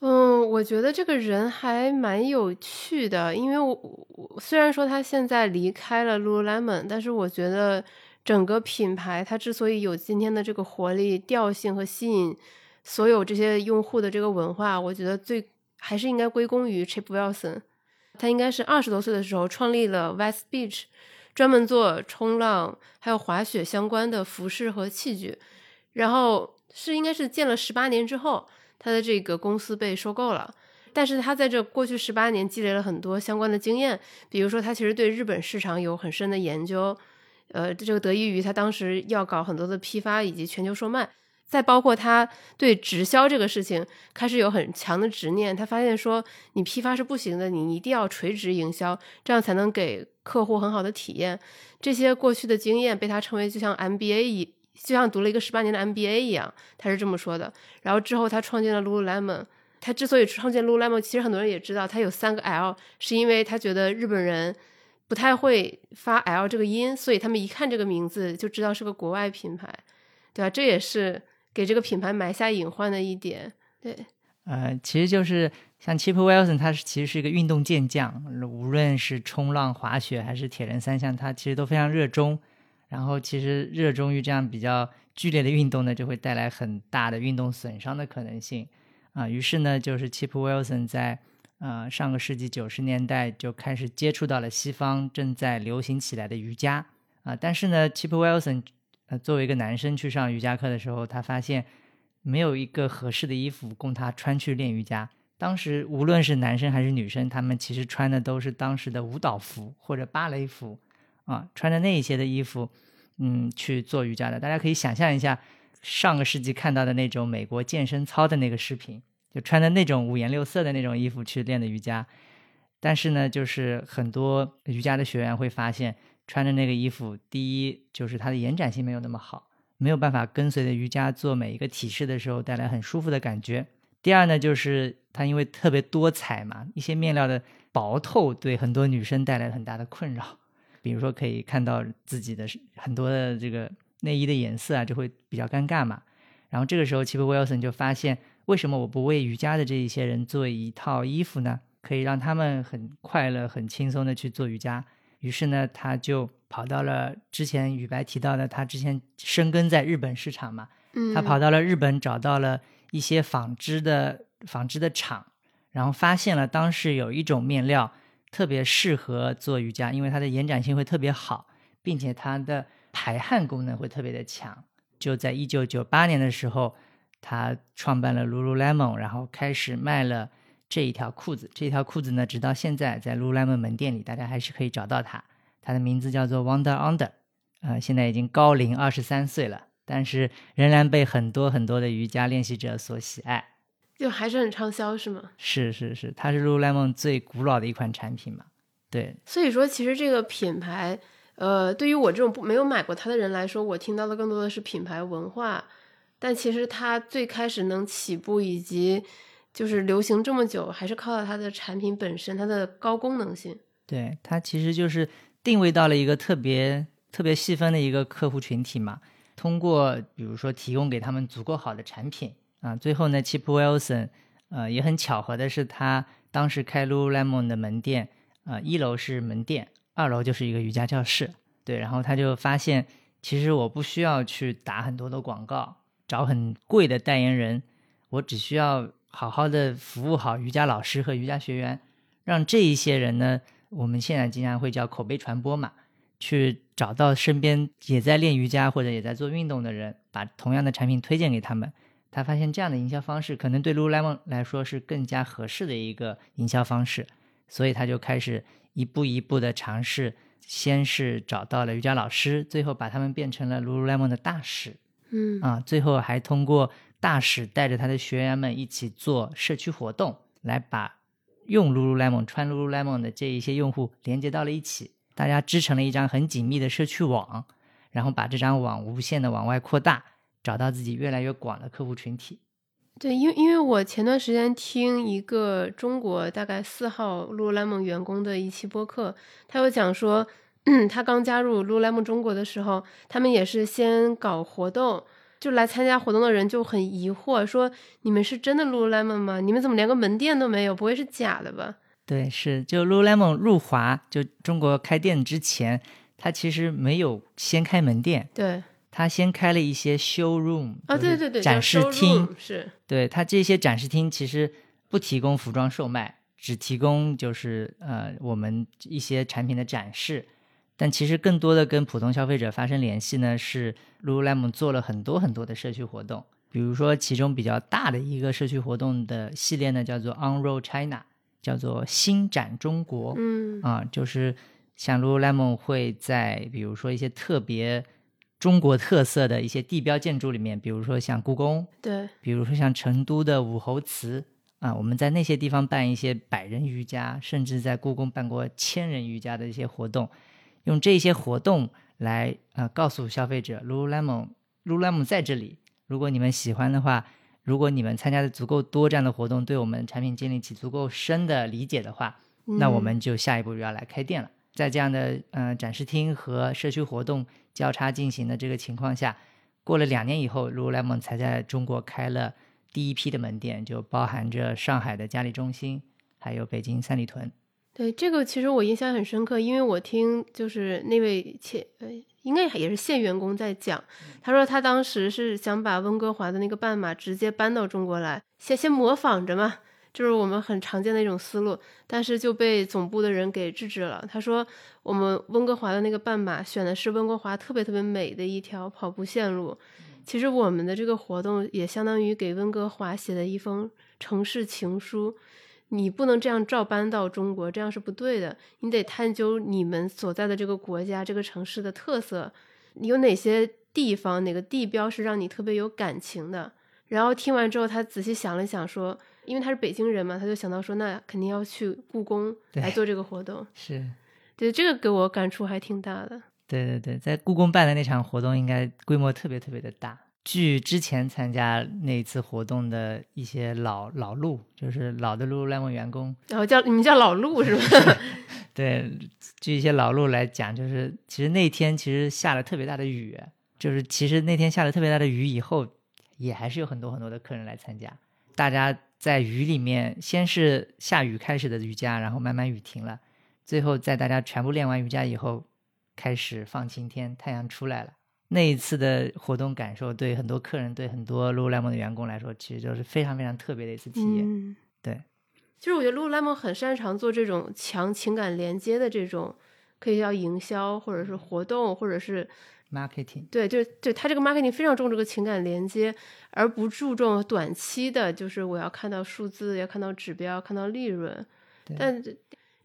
[0.00, 7.84] 嗯，我觉得这个人还蛮有趣的，因为我我虽然说他现在离开了 Lululemon，但是我觉得
[8.24, 12.36] 整个品牌它之所以有今天的这个活力、调性和吸引
[12.82, 15.44] 所有这些用户的这个文化，我觉得最
[15.78, 17.60] 还是应该归功于 Chip Wilson。
[18.18, 20.82] 他应该是二十多岁的时候创立了 West Beach，
[21.38, 25.38] 专门做冲浪还有滑雪相关的服饰和器具，
[25.92, 28.48] 然后是应该是建了十八年之后。
[28.77, 30.53] 他的这个公司被收购了，
[30.92, 36.96] 但是他在这过去十八年积累了很多相关的经验，比如说他其实对日本市场有很深的研究，
[37.53, 41.09] 呃，这个得益于他当时要搞很多的批发以及全球售卖，
[41.48, 43.84] 再包括他对直销这个事情
[44.14, 51.40] 开始有很强的执念，他发现说你批发是不行的，你一定要垂直营销，这样才能给客户很好的体验。
[51.80, 54.54] 这些过去的经验被他称为就像 MBA 一。
[54.80, 57.52] 就像读了一个十八年的 MBA 一样，他是这么说的。
[57.82, 59.44] 然后之后他创建了 Lululemon。
[59.80, 64.54] 他之所以创建 Lululemon，其实很多人也知道，他有三个 L，是因为他觉得日本人
[65.08, 69.68] 不太会发 L 这个音，所以他们一看这个名字就知道是个国外品牌，
[70.32, 70.48] 对吧？
[70.48, 71.20] 这也是
[71.58, 73.52] 给这个品牌埋下隐患的一点。
[73.80, 73.92] 对，
[74.44, 82.38] 呃，其实就是像 Chip Wilson，他是其实是一个运动健将，无论是冲浪、滑雪还是铁人三项，他其实都非常热衷。
[82.86, 88.68] 然后其实热衷于这样比较剧烈的运动呢，就会带来很大的运动损伤的可能性
[89.14, 89.28] 啊。
[89.28, 91.18] 于是呢，就是 Chip Wilson 在
[91.58, 96.86] 呃上个世纪九十年代就开始接触到了西方正在流行起来的瑜伽
[97.24, 97.34] 啊。
[97.34, 98.62] 但是呢，Chip Wilson
[99.08, 101.66] 呃作为一个男生去上瑜伽课的时候，他发现
[102.22, 105.10] 没有一个合适的衣服供他穿去练瑜伽。
[105.36, 110.78] 当时无论是男生还是女生，他们其实穿的都是当时的舞蹈服或者芭蕾服。
[111.24, 112.70] 啊，穿着那一些的衣服，
[113.18, 115.38] 嗯，去做瑜伽的，大家可以想象一下，
[115.82, 119.02] 上个世纪看到的那种美国健身操的那个视频，
[119.34, 122.06] 就穿的那种五颜六色的那种衣服去练的瑜伽。
[122.80, 125.94] 但是呢，就是很多瑜伽的学员会发现，
[126.28, 133.66] 穿着那个衣服，第一就是它的延展性没有那么好，没有办法跟随着瑜伽做每一个体式的时候带来很舒服的感觉。
[134.02, 140.38] 第二呢，就是它因为特别多彩嘛，一些面料的薄透对很多女生带来很大的困扰。
[140.80, 143.70] 比如说可以看到自己的很多的这个
[144.02, 146.02] 内衣的颜色啊，就会比较尴尬嘛。
[146.50, 151.60] 然后这个时候，Chip Wilson 就发现，为什么我不为瑜伽的这一些人做一套衣服呢？
[151.80, 154.84] 可以让他们很快乐、很轻松的去做瑜伽。
[155.20, 165.26] 于是呢，他就跑到了之前宇白提到的，他之前深耕在日本市场嘛，嗯，他跑到了日本，找到了一些纺织的纺织的厂，
[165.72, 167.92] 然后发现了当时有一种面料。
[168.31, 171.46] 特别适合做瑜伽，因为它的延展性会特别好，
[171.81, 174.64] 并且它的排汗功能会特别的强。
[174.98, 176.76] 就在一九九八年的时候，
[177.22, 180.28] 他创办了 Lululemon，然后开始卖了
[180.68, 181.50] 这一条裤子。
[181.54, 185.22] 这条裤子呢，直到现在在 Lululemon 门店里，大家还是可以找到它。
[185.62, 187.11] 它的名字叫做 Wonder Under，
[187.61, 193.44] 呃，现在已经高龄二十三岁了，但是仍然被很多很多的瑜伽练习者所喜爱。
[193.96, 195.33] 就还是很畅销，是吗？
[195.37, 198.44] 是是是，它是 Lululemon 最古老的一款产品嘛？
[198.90, 200.98] 对，所以说，其实这个品牌，
[201.35, 205.64] 呃，对于我这种不没有买过它的人来说，我听到的更多的是品牌文化。
[206.20, 209.02] 但其实它最开始能起步以及
[209.58, 213.58] 就是流行这么久，还是靠它的产品本身，它的高功能性。
[213.88, 215.08] 对，它其实就是
[215.42, 219.00] 定位到了一个特别特别细分的一个客户群体嘛。
[219.34, 224.10] 通过比如说提供给他们足够好的产品啊，最后呢，Chip Wilson，
[224.50, 228.10] 呃，也很巧合的是，他当时开 Lululemon 的门店，
[228.44, 232.86] 啊，一楼是门店，二楼就是一个瑜伽教室，对，然后他就发现，
[233.22, 237.60] 其实我不需要去打很多的广告，找很贵的代言人，
[238.10, 241.80] 我只需要好好的服务好瑜伽老师和瑜伽学员，
[242.24, 243.40] 让这一些人呢，
[243.70, 245.72] 我们现在经常会叫口碑传播嘛。
[246.20, 251.72] 去找到身边也在练瑜伽或者也在做运动的人，把同样的产品推荐给他们。
[252.10, 257.06] 他发现这样的营销方式可能对 Lululemon 来说是更加合适的一个营销方式，
[257.46, 260.16] 所以他就开始一步一步的尝试。
[260.40, 264.74] 先是找到了瑜伽老师，最后把他们变成了 Lululemon 的大使。
[265.10, 270.96] 嗯啊，最后还通过大使带着他的学员们一起做社区活动，来把
[271.46, 274.92] 用 Lululemon 穿 Lululemon 的这一些用户连接到了一起。
[275.14, 277.44] 大家织成了一张很紧密的社区网，
[277.90, 280.04] 然后把这张网无限的往外扩大，
[280.42, 282.38] 找到自己越来越广的客户群体。
[283.00, 289.14] 对，因为因为我前段时间听一个中国大概四号 Lululemon 员工的一期播客，
[289.46, 290.26] 他有讲说，
[290.90, 295.02] 他刚加入 Lululemon 中国的时候，他们也是先搞活动，
[295.40, 297.70] 就来参加活动的人就很疑惑，说
[298.03, 299.40] 你们是真的 Lululemon 吗？
[299.40, 300.74] 你们怎么连个门店都没有？
[300.74, 301.77] 不会是假的吧？
[302.05, 305.81] 对，是就 Lululemon 入华就中国开店之前，
[306.16, 314.53] 他其实没有先开门店，对，他先开了一些 showroom 啊，对对对，展示厅，是对他这些展示厅其实
[314.88, 320.27] 不提供服装售卖，只提供就是呃我们一些产品的展示，
[320.78, 331.04] 但其实更多的跟普通消费者发生联系呢，是 Lululemon 做了很多很多的社区活动，比如说其中比较大的一个社区活动的系列呢，叫做 On Road China。
[331.40, 333.62] 叫做新展中国，嗯。
[333.62, 334.34] 啊，就是
[334.74, 337.82] 像 Lululemon 会在比如说一些特别
[338.40, 344.24] 中国特色的一些地标建筑里面，比如说像故宫，对，比如说像成都的武侯祠
[344.58, 350.10] 啊，我们在那些地方办一些百人瑜伽，甚至在故宫办过千人瑜伽的一些活动，
[350.68, 357.04] 用这些活动来呃告诉消费者 Lululemon，Lululemon 在这里，如果你们喜欢的话。
[357.44, 364.31] 如果你们参加的足够多这样的活动，对我们产品建立起足够深的理解的话，那我们就下一步就要来开店了。
[364.52, 369.16] 在这样的呃展示厅和社区活动交叉进行的这个情况下，
[369.64, 372.35] 过了两年以后，Lululemon 才在中国开了
[372.70, 375.81] 第一批的门店，就包含着上海的嘉里中心，
[376.18, 377.33] 还有北京三里屯。
[377.78, 381.86] 对这个，其实我印象很深刻，因为我听就是那位前呃，
[382.22, 383.80] 应该也是现员工在讲，
[384.20, 389.58] 他说他当时是想把温哥华的那个半马直接搬到中国来，先先模仿着嘛，
[389.94, 394.04] 就是我们很常见的一种思路，但是就被总部的人给制止了。
[394.10, 394.44] 他说
[394.82, 399.56] 我们温哥华的那个半马选的是温哥华特别特别美的一条跑步线路，
[400.04, 405.16] 其实我们的这个活动也相当于给温哥华写的一封城市情书。
[405.70, 408.37] 你不能这样照搬到中国，这样是不对的。
[408.61, 412.33] 你得探究你们所在的这个国家、这个城市的特色，
[412.74, 416.52] 有哪些地方、哪个地标是让你特别有感情的。
[416.88, 423.46] 然后听完之后，他仔细想了想，说，因为他是北京人嘛，他就想到说，那肯定要去故宫来做这个活动。
[423.52, 423.85] 是，
[424.37, 426.22] 对，这个给我感触还挺大的。
[426.46, 429.98] 对对对，在故宫办的那场活动，应该规模特别特别的大。
[430.24, 437.96] 据之前参加那次活动的一些老老陆，就是老的 Lululemon 员工，然后叫你们叫老陆是吧？
[438.52, 438.90] 对，
[439.40, 443.18] 据一些老陆来讲，就是其实那天其实下了特别大的雨，
[443.59, 445.66] 就是其实那天下了特别大的雨以后，
[446.16, 447.90] 也还是有很多很多的客人来参加。
[448.35, 453.00] 大家在雨里面，先是下雨开始的瑜伽，然后慢慢雨停了，
[453.44, 455.46] 最后在大家全部练完瑜伽以后，
[455.96, 457.92] 开始放晴天，太阳出来了。
[458.30, 464.22] 那一次的活动感受，对很多客人，对很多 Lululemon 的员工来说，其实就是非常非常特别的一次体验。
[464.22, 465.00] 嗯，对，
[465.58, 469.34] 其实我觉得 Lululemon 很擅长做这种强情感连接的这种，
[469.78, 472.28] 可以叫营销，或者是活动，或者是
[472.70, 473.24] marketing。
[473.30, 475.94] 对，就对他这个 marketing 非常重这个情感连接，
[476.32, 481.24] 而不注重短期的，就是我要看到数字，要看到指标，看到利润。
[481.78, 482.12] 但就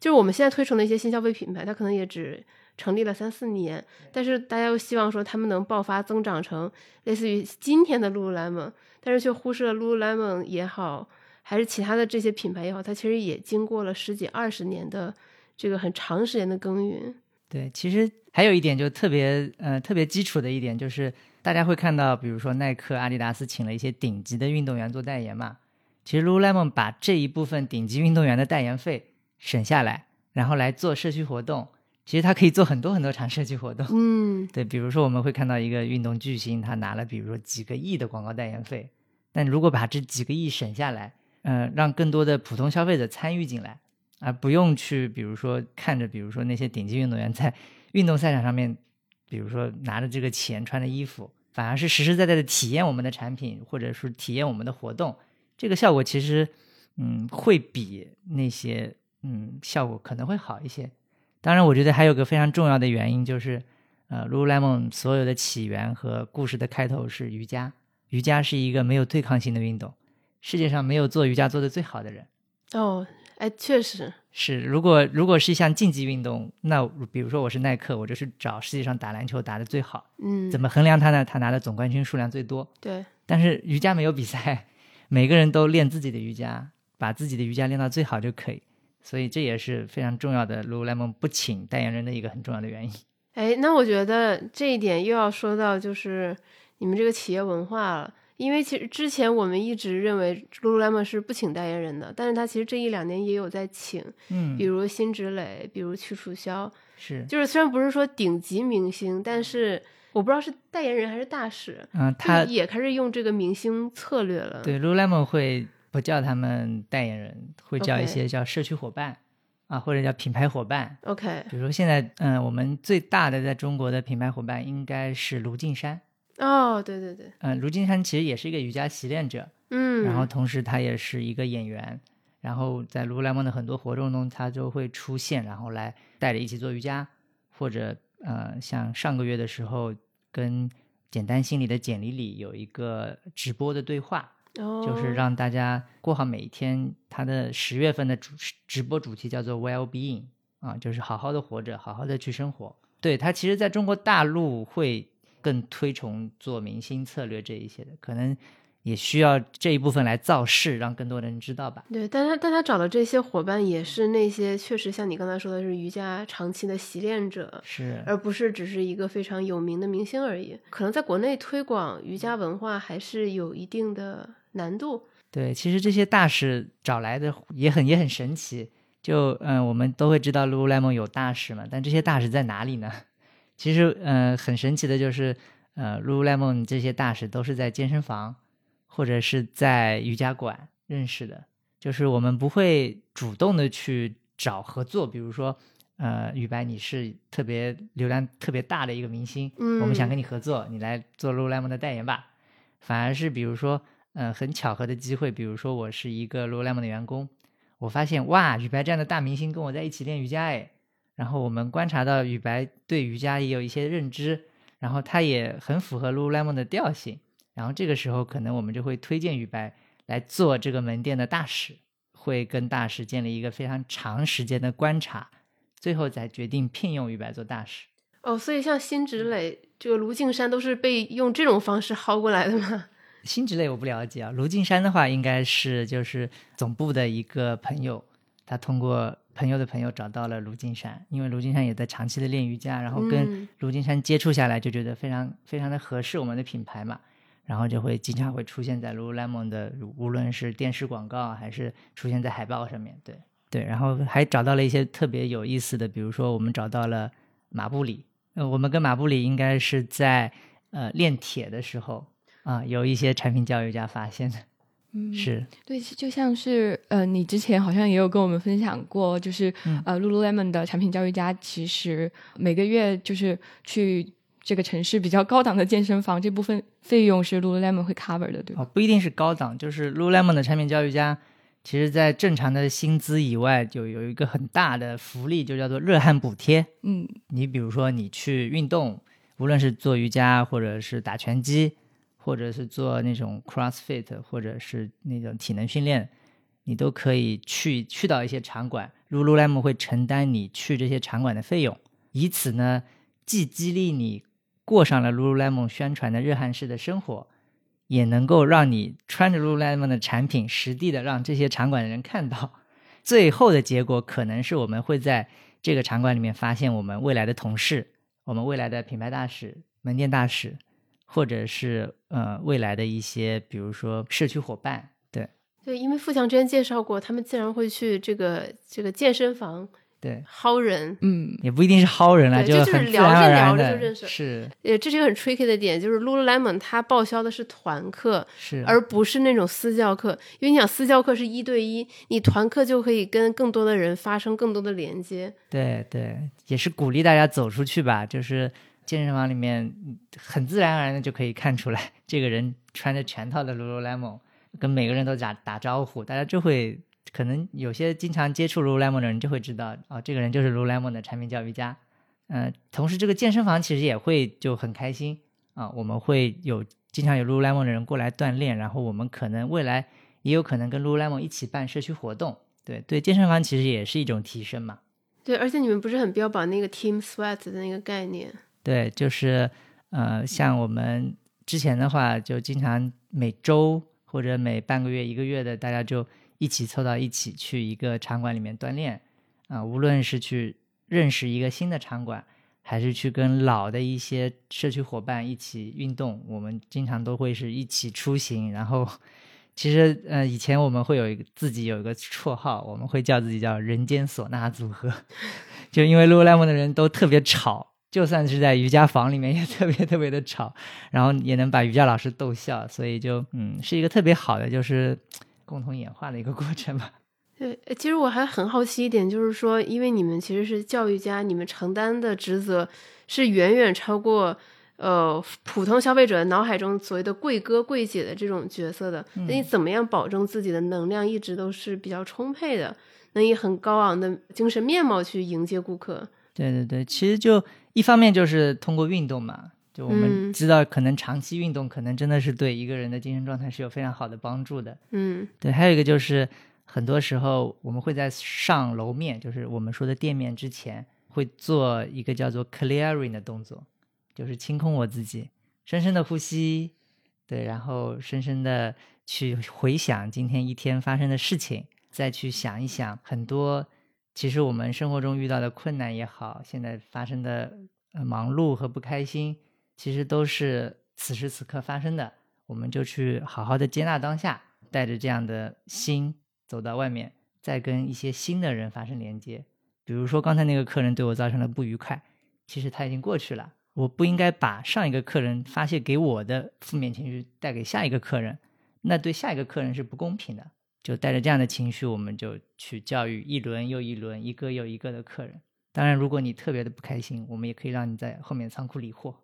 [0.02, 2.44] 是我们现在推崇的一些新消费品牌，它可能也只。
[2.78, 6.72] 成立了三四年，但是大家又希望说他们能爆发增长成
[7.04, 11.08] 类似于今天的 Lululemon，但是却忽视了 Lululemon 也好，
[11.44, 15.14] 还是其他的这些品牌也好，它其实也经过了十几二十年的
[15.56, 17.14] 这个很长时间的耕耘。
[17.48, 25.58] 对，其实还有一点就特别呃特别基础的一点，就是大家会看到，比如说耐克、阿迪达斯请了一些顶级的运动员做代言嘛，
[26.04, 31.68] 其实 Lululemon 把这一部分顶级运动员的代言费省下来，然后来做社区活动。
[32.06, 33.88] 其实他可以做很多很多场社区活动。
[33.92, 38.90] 嗯对，比如说我们会看到一个运动巨星，他拿了比如说几个亿的广告代言费，
[39.32, 41.14] 但如果把这几个亿省下来，
[41.44, 43.80] 呃，让更多的普通消费者参与进来，
[44.20, 47.54] 而不用去比如说看着比如说那些顶级运动员在
[47.94, 48.76] 运动赛场上面，
[49.30, 55.16] 比如说拿着这个钱穿着衣服，反而是实实在在的体验我们的产品，或者是体验我们的活动，
[55.58, 56.48] 这个效果其实
[56.98, 60.90] 嗯会比那些嗯效果可能会好一些。
[61.44, 63.62] 当然，我觉得还有个非常重要的原因就是。
[64.10, 67.74] 呃，Lululemon 所有的起源和故事的开头是瑜伽。
[68.10, 69.92] 瑜伽是一个没有对抗性的运动，
[70.40, 72.28] 世界上没有做瑜伽做的最好的人。
[72.74, 73.08] 哦，
[73.40, 74.60] 哎，确实是。
[74.60, 80.06] 如果如果是一项竞技运动，那比如说我是耐克，我就是找世界上打篮球打的最好。
[80.22, 81.26] 嗯，怎么衡量他呢？
[81.26, 82.72] 他拿的总冠军数量最多。
[82.80, 84.68] 对，但是瑜伽没有比赛，
[85.10, 88.62] 每个人都练自己的瑜伽，把自己的瑜伽练到最好就可以。
[89.04, 92.92] 所以这也是非常重要的，Lululemon 不请代言人的一个很重要的原因。
[93.36, 96.36] 哎，那我觉得这一点又要说到就是
[96.78, 104.56] 你们这个企业文化了，因为其实之前我们一直认为 Lululemon 是不请代言人的，但是他其实这一两年也有在请，嗯。
[104.56, 114.62] 比，如辛芷蕾，比如屈楚萧，是，就是虽然不是说顶级明星，但是我不知道是代言人还是大使，嗯，他也开始用这个明星策略了。
[114.64, 119.16] 对，Lululemon 会不叫他们代言人，会叫一些叫社区伙伴
[119.68, 120.98] 啊，或者叫品牌伙伴。
[121.04, 126.00] ，OK，比如说现在，嗯、我们最大的在中国的品牌伙伴应该是卢靖姗。
[126.40, 132.02] 哦，对对对，嗯、卢靖姗其实也是一个瑜伽习练者，嗯，然后同时他也是一个演员。
[132.42, 137.08] 然后在 Lululemon 的很多活动中，他就会出现，然后来带着一起做瑜伽，
[137.52, 139.94] 或者呃，像上个月的时候
[140.32, 140.68] 跟
[141.12, 146.94] 简单心理的简历里有一个直播的对话，哦就是让大家过好每一天。
[147.10, 148.32] 他的十月份的主
[148.68, 150.24] 直播主题叫做 Well Being
[150.60, 152.76] 啊，就是好好的活着，好好的去生活。
[153.00, 155.10] 对他，其实在中国大陆会
[155.42, 158.36] 更推崇做明星策略这一些的，可能
[158.82, 161.84] 也需要这一部分来造势，让更多人知道吧。
[161.92, 170.58] 对，但他但他找的这些伙伴也是那些确实像你刚才说的是瑜伽长期的习练者，是，而不是只是一个非常有名的明星而已。
[170.70, 175.08] 可能在国内推广瑜伽文化还是有一定的难度。
[175.30, 178.72] 对，其实这些大使找来的也很也很神奇。
[179.02, 182.90] 就嗯、我们都会知道 Lululemon 有大使嘛，但这些大使在哪里呢？
[183.58, 185.36] 其实嗯、很神奇的就是，
[185.76, 188.34] 呃，Lululemon 这些大使都是在健身房
[188.88, 191.44] 或者是在瑜伽馆认识的。
[191.80, 195.58] 就是我们不会主动的去找合作，比如说，
[195.98, 202.28] 呃，雨白你是特别流量特别大的一个明星，嗯，我们想跟你合作，你来做 Lululemon 的代言吧。
[202.80, 203.82] 反而是比如说，
[204.14, 207.28] 嗯、很巧合的机会，比如说我是一个 Lululemon 的员工，
[207.80, 210.72] 我发现哇，雨白这样的大明星跟我在一起练瑜伽哎，
[211.16, 214.46] 然后我们观察到雨白对瑜伽也有一些认知，
[214.80, 217.20] 然后他也很符合 Lululemon 的调性，
[217.54, 221.76] 然后这个时候可能我们就会推荐雨白来做这个门店的大使，
[222.14, 225.30] 会跟大使建立一个非常长时间的观察，
[225.80, 227.88] 最后再决定聘用雨白做大使。
[228.22, 232.86] 哦，所以像辛芷蕾、这个卢靖姗都是被用这种方式薅过来的吗？
[233.24, 234.32] 新职类我不了解啊。
[234.32, 238.04] 卢靖山的话，应该是就是总部的一个朋友，
[238.46, 243.48] 他通过朋友的朋友找到了卢靖山，因为卢靖山也在长期的练瑜伽，然后跟嗯。
[243.60, 247.00] 卢靖山接触下来，就觉得非常非常的合适我们的品牌嘛，
[247.46, 253.16] 然后就会经常会出现在 Lululemon 的，无论是电视广告还是出现在海报上面，对。
[253.50, 257.12] 对，然后还找到了一些特别有意思的，比如说我们找到了
[257.50, 260.32] 马布里，呃，我们跟马布里应该是在
[260.72, 262.04] 呃练铁的时候
[262.44, 264.38] 啊、有一些产品教育家发现的，
[264.94, 274.06] 嗯，是对，就像是呃，你之前好像也有跟我们分享过，就是、嗯呃，Lululemon 的产品教育家其实每个月就是去
[274.42, 278.62] 这个城市比较高档的健身房，这部分费用是 Lululemon 会 cover 的，对吧？
[278.62, 281.18] 哦，不一定是高档，就是 Lululemon 的产品教育家，
[281.64, 286.66] 其实在正常的薪资以外，就有一个很大的福利，就叫做热汗补贴。
[286.84, 289.00] 嗯你比如说你去运动，
[289.38, 291.72] 无论是做瑜伽，或者是打拳击，
[292.24, 296.08] 或者是做那种 CrossFit，或者是那种体能训练，
[296.64, 301.78] 你都可以去去到一些场馆，Lululemon 会承担你去这些场馆的费用，
[302.14, 302.84] 以此呢，
[303.26, 304.24] 既激励你
[304.64, 307.28] 过上了 Lululemon 宣传的热汗式的生活，
[307.88, 312.54] 也能够让你穿着 Lululemon 的产品，实地的让这些场馆的人看到。
[313.04, 315.28] 最后的结果可能是我们会在
[315.62, 317.92] 这个场馆里面发现我们未来的同事，
[318.24, 320.58] 我们未来的品牌大使、门店大使，
[321.14, 324.90] 或者是呃未来的一些，比如说社区伙伴。
[325.12, 325.28] 对，
[325.64, 329.68] 对，因为富强之前介绍过，他们经常会去这个这个健身房
[330.02, 330.98] 对，薅人。
[331.02, 340.18] 嗯，也不一定是薅人了，这就是聊着聊着就认识是呃，这是一个很 tricky 的点，就是 Lululemon 它报销的是团课，是，而不是那种私教课。
[340.40, 345.34] 因为你想私教课是一对一，你团课就可以跟更多的人发生更多的连接。
[345.50, 348.06] 对对，也是鼓励大家走出去吧。
[348.06, 348.52] 就是
[348.86, 349.74] 健身房里面
[350.18, 354.20] 很自然而然的就可以看出来，这个人穿着全套的 Lululemon，
[354.60, 356.80] 跟每个人都打打招呼，大家就会
[357.12, 361.76] 可能有些经常接触 Lululemon 的人就会知道，哦，这个人就是 Lululemon 的产品教育家。
[362.28, 365.20] 嗯、同时这个健身房其实也会就很开心
[365.54, 369.88] 啊，我们会有经常有 Lululemon 的人过来锻炼，然后我们可能未来
[370.22, 372.38] 也有可能跟 Lululemon 一起办社区活动。
[372.64, 374.80] 对对，健身房其实也是一种提升嘛。
[375.24, 378.34] 对，而且你们不是很标榜那个 team sweat 的那个概念？
[378.64, 379.50] 对，就是
[379.90, 386.06] 呃，像我们之前的话，就经常每周或者每半个月、一个月的，大家就
[386.38, 389.00] 一起凑到一起去一个场馆里面锻炼。
[389.50, 390.56] 啊、无论是去
[390.88, 392.26] 认识一个新的场馆，
[392.62, 398.88] 还是去跟老的一些社区伙伴一起运动，我们经常都会是一起出行，然后。
[399.56, 404.92] 其实，呃，以前我们会有一个自己有一个绰号，我们会叫自己叫“人间唢呐组合”，
[405.72, 410.52] 就因为 Lululemon 的人都特别吵，就算是在瑜伽房里面也特别特别的吵，
[410.90, 414.98] 然后也能把瑜伽老师逗笑，所以就嗯是一个特别好的就是
[415.46, 416.92] 共同演化的一个过程吧。
[417.38, 422.68] 对，呃其实我还很好奇一点，就是说，因为你们其实是教育家，你们承担的职责
[423.08, 424.36] 是远远超过
[424.78, 429.06] 呃普通消费者脑海中所谓的贵哥贵姐的这种角色的。
[429.14, 432.76] 那你怎么样保证自己的能量一直都是比较充沛的，
[433.14, 436.08] 能以很高昂的精神面貌去迎接顾客？
[436.34, 440.34] 对对对，其实就一方面就是通过运动嘛，就我们嗯。
[440.34, 444.78] 知道可能长期运动可能真的是对一个人的精神状态是有非常好的帮助的。
[444.92, 445.28] 嗯。
[445.40, 446.28] 对，还有一个就是，
[446.66, 453.64] 很多时候我们会在上楼面，就是我们说的店面之前，会做一个叫做 clearing 的动作，
[454.16, 455.30] 就是清空我自己，
[455.66, 456.72] 深深的呼吸，
[457.28, 458.74] 对，然后深深的
[459.06, 463.68] 去回想今天一天发生的事情，再去想一想很多
[464.14, 467.58] 其实我们生活中遇到的困难也好，现在发生的
[468.06, 469.36] 忙碌和不开心，
[469.76, 472.14] 其实都是此时此刻发生的。
[472.46, 476.14] 我们就去好好的接纳当下，带着这样的心
[476.48, 477.12] 走到外面，
[477.42, 479.46] 再跟一些新的人发生连接。
[479.84, 482.04] 比如说刚才那个客人对我造成了不愉快，
[482.46, 488.38] 其实他已经过去了，我不应该把上一个客人发泄给我的负面情绪带给下一个客人，
[488.82, 490.52] 那对下一个客人是不公平的。
[490.84, 495.42] 就带着这样的情绪，我们就去教育一轮又一轮、一个又一个的客人。
[495.72, 499.16] 当然，如果你特别的不开心，我们也可以让你在后面仓库理货。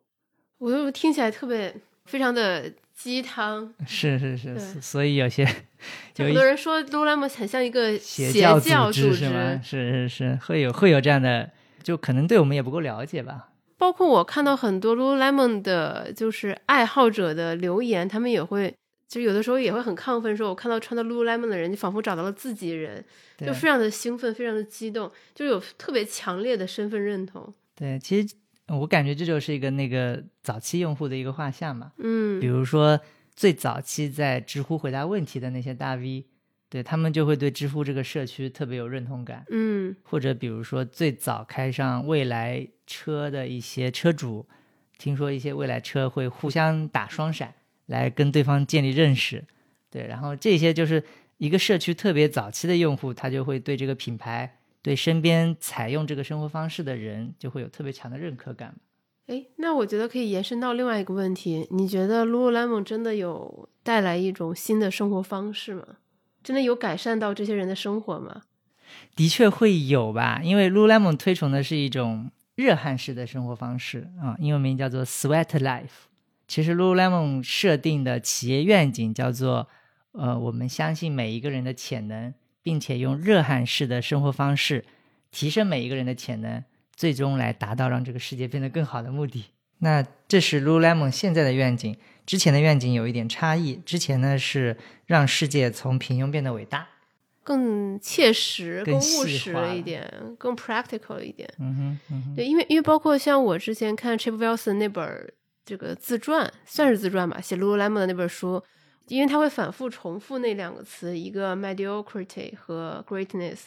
[0.58, 3.72] 我就听起来特别非常的鸡汤。
[3.86, 5.46] 是是是，所所以有些
[6.14, 9.62] 就有一很多人说 Lululemon 很像一个邪教组织是吗？
[9.64, 11.52] 是是是，会有会有这样的，
[11.84, 13.50] 就可能对我们也不够了解吧。
[13.78, 18.76] 包括我看到很多 Lululemon 的，就是爱好者的留言，他们也会，
[19.10, 23.04] 就有的时候也会很亢奋，说我看到穿的 Lululemon 的人，就仿佛找到了自己人，
[23.40, 27.52] 就非常的兴奋，非常的激动，就有特别强烈的身份认同。
[27.76, 28.36] 对，其实
[28.68, 31.92] 我感觉这就是一个那个早期用户的一个画像嘛。
[31.98, 33.00] 嗯比嗯如说
[33.36, 36.28] 最早期在知乎回答问题的那些大 V，
[36.70, 39.44] 对他们就会对知乎这个社区特别有认同感。
[39.50, 44.48] 嗯或者比如说最早开上未来车的一些车主，
[45.00, 47.56] 听说一些未来车会互相打双闪，
[47.90, 49.44] 来跟对方建立认识。
[49.92, 51.04] 对，然后这些就是
[51.38, 58.76] 一个社区特别早期的用户，他就会对这个品牌、对身边采用这个生活方式的人，就会有特别强的认可感。
[59.28, 65.86] 哎，那我觉得可以延伸到另外一个问题，你觉得 Lululemon 真的有带来一种新的生活方式吗？
[66.44, 68.44] 真的有改善到这些人的生活吗？
[69.16, 76.08] 的确会有吧，因为 Lululemon 推崇的是一种热汗式的生活方式啊，英文名叫做 Sweat Life。
[76.50, 79.70] 其实 Lululemon 设定的企业愿景叫做，
[80.14, 82.34] 呃，我们相信每一个人的潜能，
[82.64, 84.84] 并且用热汗式的生活方式
[85.30, 86.64] 提升每一个人的潜能，
[86.96, 89.46] 最终来达到让这个世界变得更好的目的。
[89.82, 91.96] 那这是 Lululemon 现在的愿景，
[92.26, 93.76] 之前的愿景有一点差异。
[93.86, 94.76] 之前呢是
[95.06, 96.88] 让世界从平庸变得伟大。
[97.44, 101.48] 更切实、更务实一点，更 practical 一点。
[101.60, 105.34] 嗯哼，嗯哼，对，因为因为包括像我之前看 Chip Wilson 那本儿
[105.70, 108.60] 这个自传，算是自传吧，写 Lululemon 的那本书，
[109.08, 113.66] 因为他会反复重复那两个词，一个 mediocrity 和 greatness，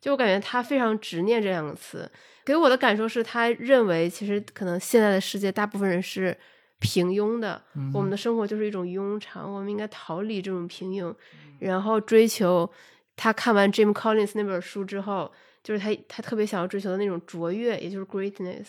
[0.00, 2.08] 就我感觉他非常执念这两个词，
[2.44, 6.36] 给我的感受是他认为其实可能现在的世界大部分人是
[6.78, 7.60] 平庸的，
[7.92, 11.12] 我们的生活就是一种庸常，我们应该逃离这种平庸，
[11.58, 12.70] 然后追求。
[13.16, 15.30] 他看完 Jim Collins 那本书之后，
[15.62, 18.66] 就是他他特别想要追求的那种卓越，也就是 greatness。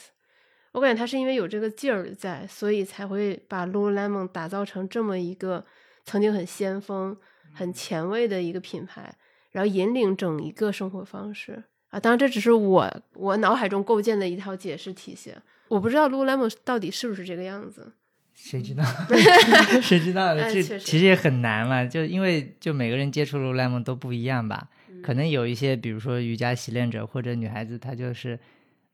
[0.74, 5.66] 我感觉他是因为有这个劲儿在，所以才会把 Lululemon 打造成这么一个
[6.06, 7.16] 曾经很先锋、
[7.54, 9.14] 很前卫的一个品牌，
[9.52, 12.00] 然后引领整一个生活方式啊。
[12.00, 15.34] 当然，这只是我我脑海中构建的一套解释体系，
[15.68, 17.94] 我不知道 Lululemon 到底是不是这个样子。
[18.34, 18.84] 谁知道？
[19.84, 20.34] 谁知道？
[20.36, 24.70] 这其实也很难嘛，就因为就每个人接触 Lululemon 都不一样吧。
[25.04, 28.40] 可能有一些，比如说瑜伽习练者或者女孩子，她就是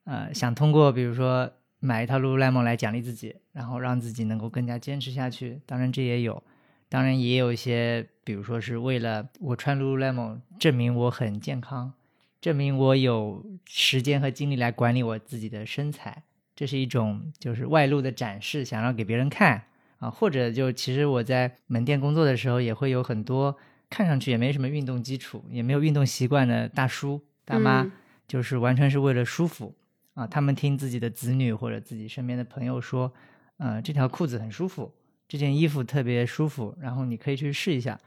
[0.05, 1.49] 呃想通过比如说
[1.79, 5.61] 买一套 Lululemon 来奖励自己，然后让自己能够更加坚持下去。
[5.65, 6.43] 当然这也有，
[6.89, 11.93] 当然也有一些，比如说是为了我穿 Lululemon 证明我很健康，
[12.41, 16.23] 证明我有时间和精力来管理我自己的身材。
[16.55, 19.65] 这是一种就是外露的展示，想要给别人看
[19.99, 23.55] 啊，或者就其实我在门店工作的时候，也会有很多
[23.91, 27.91] 看上去也没什么运动基础，也没有运动习惯的大叔大妈，
[28.27, 29.75] 就是完全是为了舒服
[30.17, 30.27] 啊。
[30.27, 33.13] 他们听自己的子女或者自己身边的朋友说，
[33.57, 34.91] 呃，这条裤子很舒服，
[35.29, 37.97] 这件衣服特别舒服，然后你可以去试一下。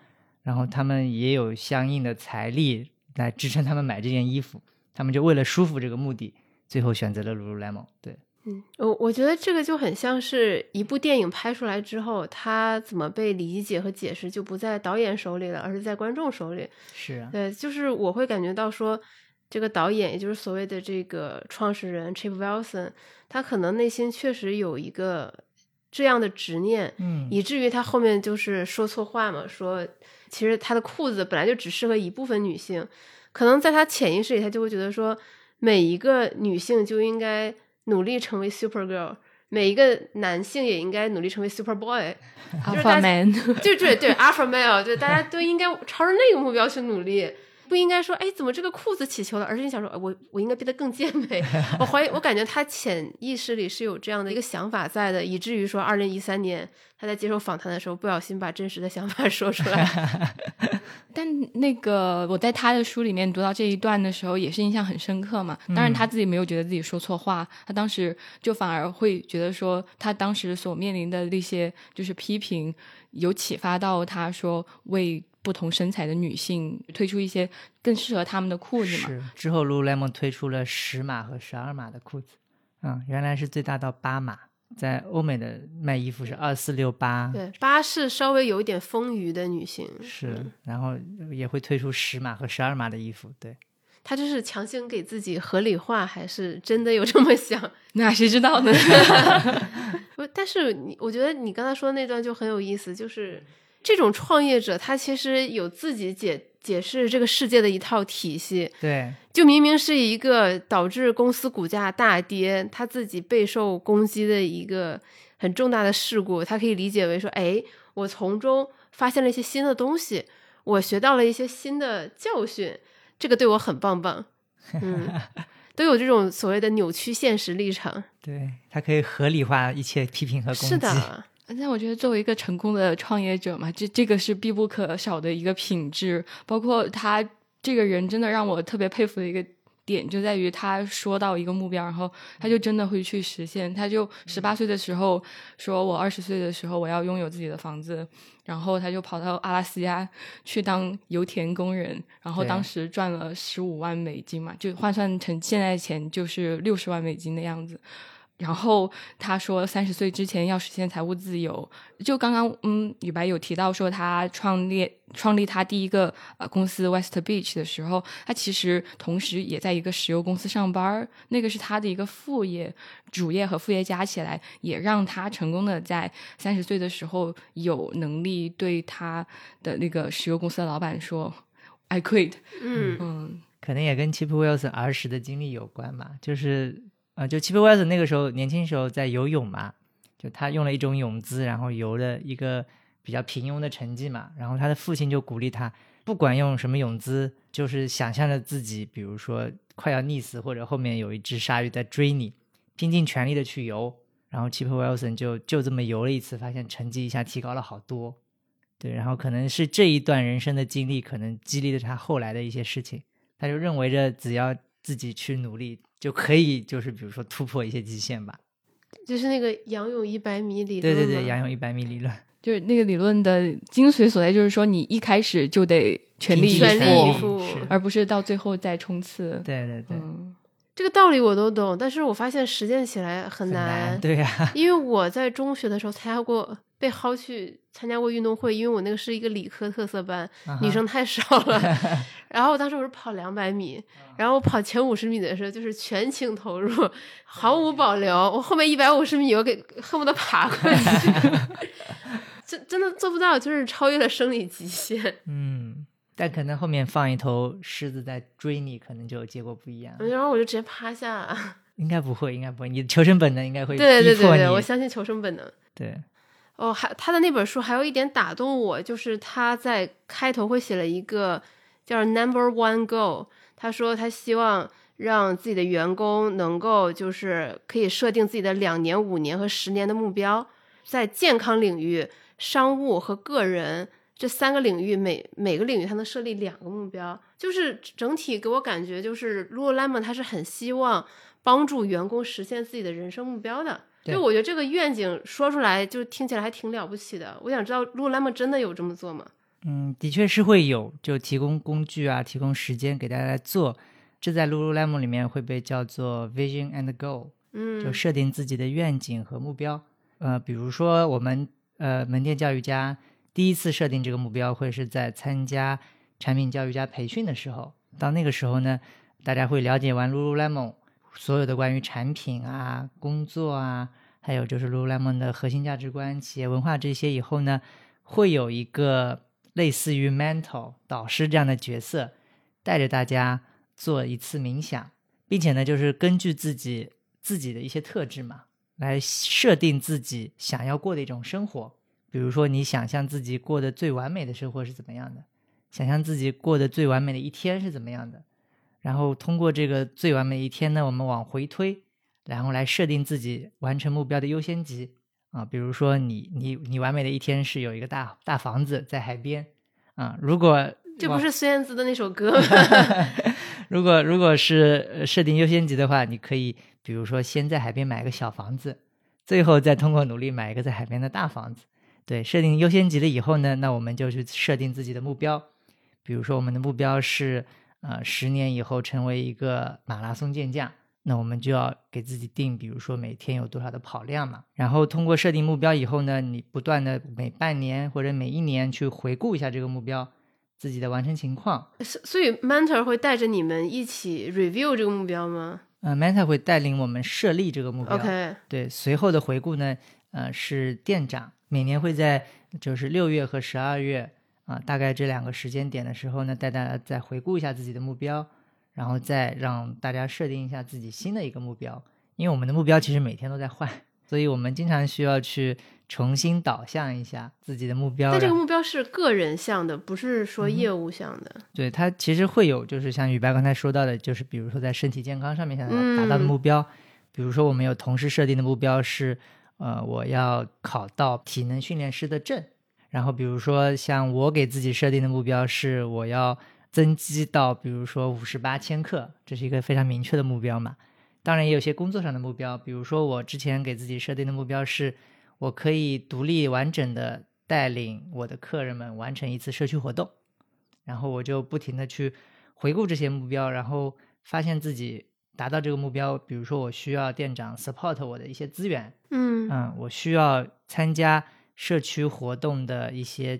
[0.42, 4.60] 然后他们也有相应的财力来支撑他们买这件衣服，
[4.92, 6.34] 他们就为了舒服这个目的，
[6.66, 7.86] 最后选择了 Lululemon。
[8.00, 8.18] 对。
[8.46, 16.66] 嗯，我我觉得这个就很像是一部电影拍出来之后，它怎么被理解和解释就不在导演手里了，而是在观众手里。
[16.94, 18.98] 是啊，对，就是我会感觉到说，
[19.50, 22.90] 这个导演，也就是所谓的这个创始人 Chip Wilson，
[23.28, 25.34] 他可能内心确实有一个
[25.90, 29.86] 这样的执念，嗯，以至于他后面就是说错话嘛，说
[30.28, 32.86] 其实他的裤子本来就只适合一部分女性，
[33.32, 35.18] 可能在他潜意识里，他就会觉得说，
[35.58, 37.52] 每一个女性就应该。
[37.84, 39.16] 努力成为 super girl，
[39.48, 47.28] 每一个男性也应该努力成为 super boy，alpha man，就对对 alpha male，对大家都应该朝着那个目标去努力，
[47.70, 51.40] 不应该说哎怎么这个裤子起球了，而是你想说我我应该变得更健美。
[51.78, 56.68] 我怀疑，我感觉他潜意识里是有这样的一个想法在的，以至于说二零一三年
[56.98, 60.34] 他在接受访谈的时候不小心把真实的想法 说出来。
[61.14, 61.26] 但
[61.60, 65.56] 那个我在他的书里面读到这一段的时候，也是印象很深刻嘛。
[65.68, 72.74] 当然他自己没有觉得自己说错话，他当时就反而会觉得说，他当时所面临的那些就是批评，
[73.12, 77.48] 有启发到他说为不同身材的女性推出一些
[77.82, 79.08] 更适合她们的裤子嘛。
[79.08, 82.34] 是之后，Lululemon 推出了十码和十二码的裤子，
[82.82, 84.38] 嗯，原来是最大到八码。
[84.76, 90.96] 在欧美的卖衣服是二四六八，对，八是稍微有一点丰腴的女性，是，然后
[91.32, 93.56] 也会推出十码和十二码的衣服，对。
[94.04, 97.60] 他这是强行给自己合理化，还是真的有这么想？
[97.94, 98.72] 那谁知道呢？
[100.14, 103.44] 不，但是你，我觉得你刚才说的那段就很有意思，就是
[103.82, 106.46] 这种创业者，他其实有自己解。
[106.62, 115.00] 解释这个世界的一套体系，对，就明明是一个导致公司股价大跌，他自己备受攻击的一个
[115.38, 117.64] 很重大的事故，他可以理解为说，哎，
[117.94, 120.26] 我从中发现了一些新的东西，
[120.64, 122.78] 我学到了一些新的教训，
[123.18, 124.26] 这个对我很棒棒，
[124.82, 125.08] 嗯，
[125.74, 131.24] 都有这种所谓的扭曲现实立场，对他可以合理化一切批评和攻击，是的。
[131.56, 136.24] 那我觉得作为一个成功的创业者嘛，这这个是必不可少的一个品质。
[136.46, 137.26] 包括他
[137.62, 139.44] 这个人，真的让我特别佩服的一个
[139.84, 143.72] 点，就在于他说到一个目标，然后他就真的会去实现。
[143.74, 145.22] 他就十八岁的时候
[145.58, 148.06] 说：“我二十岁的时候我要拥有自己的房子。”
[148.44, 150.08] 然后他就跑到阿拉斯加
[150.44, 157.78] 去当油田工人，然后当时赚了十五万美金嘛，就换算成现在钱就是六十万美金的样子。
[158.40, 161.70] 然后他说，三十岁之前要实现财务自由。
[162.02, 172.74] 就刚刚，嗯，李白有提到说，他创立创立他第一个呃公司 West Beach 的时候，他其实同时也在一个石油公司上班那个是他的一个副业，
[173.10, 179.26] 主业和副业加起来，也让他成功的在三十岁的时候有能力对他
[179.62, 181.30] 的那个石油公司的老板说
[181.88, 182.32] ，I quit。
[182.62, 186.82] 嗯嗯，可能也跟 Chip Wilson 儿时的经历有关吧，就是。
[187.20, 189.74] 啊，就 Chip Wilson 那个时候年轻时候在游泳嘛，
[190.16, 192.64] 就他用了一种泳姿，然后游了一个
[193.02, 194.30] 比较平庸的成绩嘛。
[194.38, 195.70] 然后他的父亲就鼓励他，
[196.02, 202.32] 不管用什么泳姿，就是想象着自己，比如说快要溺死，或者后面有一只鲨鱼在追你，
[202.74, 203.94] 拼尽全力的去游。
[204.30, 208.16] 然后 Chip Wilson 就就这么游了一次，发现成绩一下提高了好多。
[208.78, 213.02] 对，然后可能是这一段人生的经历，可能激励了他后来的一些事情。
[213.38, 215.80] 他就认为着只要自己去努力。
[216.00, 218.34] 就可以，就是比如说突破一些极限吧，
[219.06, 220.94] 就是那个仰泳一百米理论。
[220.96, 222.12] 对对对，仰泳一百米理论。
[222.42, 227.38] 就是那个理论的精髓所在，就是说你一开始就得全力以全力以赴，
[227.68, 229.42] 而不是到最后再冲刺。
[229.44, 230.34] 对对对，嗯，
[230.74, 241.60] 这个道理我都懂，但是我发现实践起来很很难，对呀、因为我在中学的时候参加过，被薅去参加过运动会，因为我那个是一个理科特色班，啊女生太少了。
[242.30, 243.84] 然后当时我是跑两百米，
[244.16, 246.90] 然后我跑前五十米的时候就是全情投入，
[247.24, 248.16] 毫无保留。
[248.16, 251.12] 我后面一百五十米我给恨不得爬过去，
[252.46, 255.16] 真真的做不到，就是超越了生理极限。
[255.26, 259.94] 嗯，但可能后面放一头狮子在追你，可能就结果不一样。
[259.98, 261.36] 然后我就直接趴下。
[261.76, 265.52] 应该不会，应该不会，你的求生本能应该会对对对对，我相信求生本能。
[265.74, 265.94] 对
[266.60, 271.42] 哦，还他的那本书还有一点打动我，就是他在开头会写了一个
[271.86, 280.46] 叫 “Number One Goal”，他说他希望让自己的员工能够就是可以设定自己的两年、五年和十年的目标，
[280.84, 282.06] 在健康领域、
[282.36, 291.06] 商务和个人这三个领域，每每个领域他能设立两个目标，就是整体给我感觉就是 Lululemon 他是很希望
[291.42, 293.80] 帮助员工实现自己的人生目标的。
[294.02, 297.38] 对就我觉得这个愿景说出来，就听起来还挺了不起的。
[297.42, 299.26] 我想知道 Lululemon 真的有这么做吗？
[299.66, 303.76] 嗯，的确是会有，就提供工具啊，提供时间给大家来做。
[304.18, 309.82] 这在 Lululemon 里面会被叫做 Vision and Goal，嗯，就设定自己的愿景和目标。
[310.18, 311.48] 呃，比如说我们
[311.78, 312.96] 呃门店教育家
[313.34, 315.78] 第一次设定这个目标，会是在参加
[316.18, 317.72] 产品教育家培训的时候。
[317.98, 318.80] 到那个时候呢，
[319.24, 320.74] 大家会了解完 Lululemon
[321.14, 323.88] 所有的关于产品啊、工作啊，
[324.20, 327.60] 还有就是 Lululemon 的核心价值观、企业文化这些以后呢，
[328.02, 332.12] 会有一个类似于 mentor 导师这样的角色，
[332.62, 333.40] 带着大家
[333.76, 334.90] 做一次冥想，
[335.28, 336.90] 并且呢，就是根据自己
[337.20, 338.44] 自己的一些特质嘛，
[338.76, 341.74] 来设定自己想要过的一种生活。
[342.10, 345.24] 比如说，你想象自己过的最完美的生活是怎么样的？
[345.70, 348.24] 想象自己过的最完美的一天是怎么样的？
[348.80, 351.82] 然后通过这个最完美一天呢，我们往回推，
[352.26, 354.92] 然后来设定自己完成目标的优先级
[355.32, 355.44] 啊。
[355.44, 359.46] 比如说你，你你完美的一天是有一个大大房子在海边
[359.96, 360.18] 啊。
[360.20, 362.46] 如果这不是孙燕姿的那首歌吗？
[363.68, 368.78] 如果如果是呃设定优先级的话，你可以比如说先在海边买个小房子，
[369.26, 371.64] 最后再通过努力买一个在海边的大房子。
[372.04, 375.40] 对，设定优先级了以后呢，那我们就去设定自己的目标。
[376.02, 377.44] 比如说我们的目标是
[377.80, 380.70] 呃十年以后成为一个马拉松健将，
[381.02, 384.44] 那我们就要给自己定，比如说每天有多少的跑量嘛。
[384.54, 390.06] 然后通过设定目标以后呢，你不断的每半年或者每一年去回顾一下这个目标，
[390.58, 391.68] 自己的完成情况。
[391.80, 397.96] 所所以 mentor 会带着你们一起 review 这个目标吗呃，Meta 会带领我们设立这个目标。
[397.96, 399.78] ？OK，对，随后的回顾呢，
[400.10, 402.26] 呃，是店长每年会在
[402.60, 404.12] 就是六月和十二月
[404.50, 408.26] 啊、大概这两个时间点的时候呢，带大家再回顾一下自己的目标，
[408.74, 411.80] 然后再让大家设定一下自己新的一个目标。
[412.16, 413.70] 因为我们的目标其实每天都在换，
[414.04, 415.56] 所以我们经常需要去
[415.88, 418.10] 重新导向一下自己的目标。
[418.10, 421.36] 但这个目标是个人向的，不是说嗯业务向的。
[421.54, 426.66] 对它其实会有，就是像雨白刚才说到的，就是比如说在身体健康上面想要达到的嗯目标，
[427.12, 429.16] 比如说我们有同事设定的目标是，
[429.58, 432.42] 呃，我要考到体能训练师的证，
[432.90, 436.36] 然后比如说像我给自己设定的目标是我要
[436.70, 440.76] 增肌到比如说五十八千克，这是一个非常明确的目标嘛。
[441.22, 444.96] 当然也有些工作上的目标，比如说我之前给自己设定的目标是，
[445.38, 450.10] 我可以独立完整的带领我的客人们完成一次社区活动。
[450.84, 452.12] 然后我就不停的去
[452.54, 461.22] 回顾这些目标，然后发现自己达到这个目标，比如说我需要店长 support 我的一些资源，嗯嗯，我需要参加
[461.60, 463.38] 社区活动的一些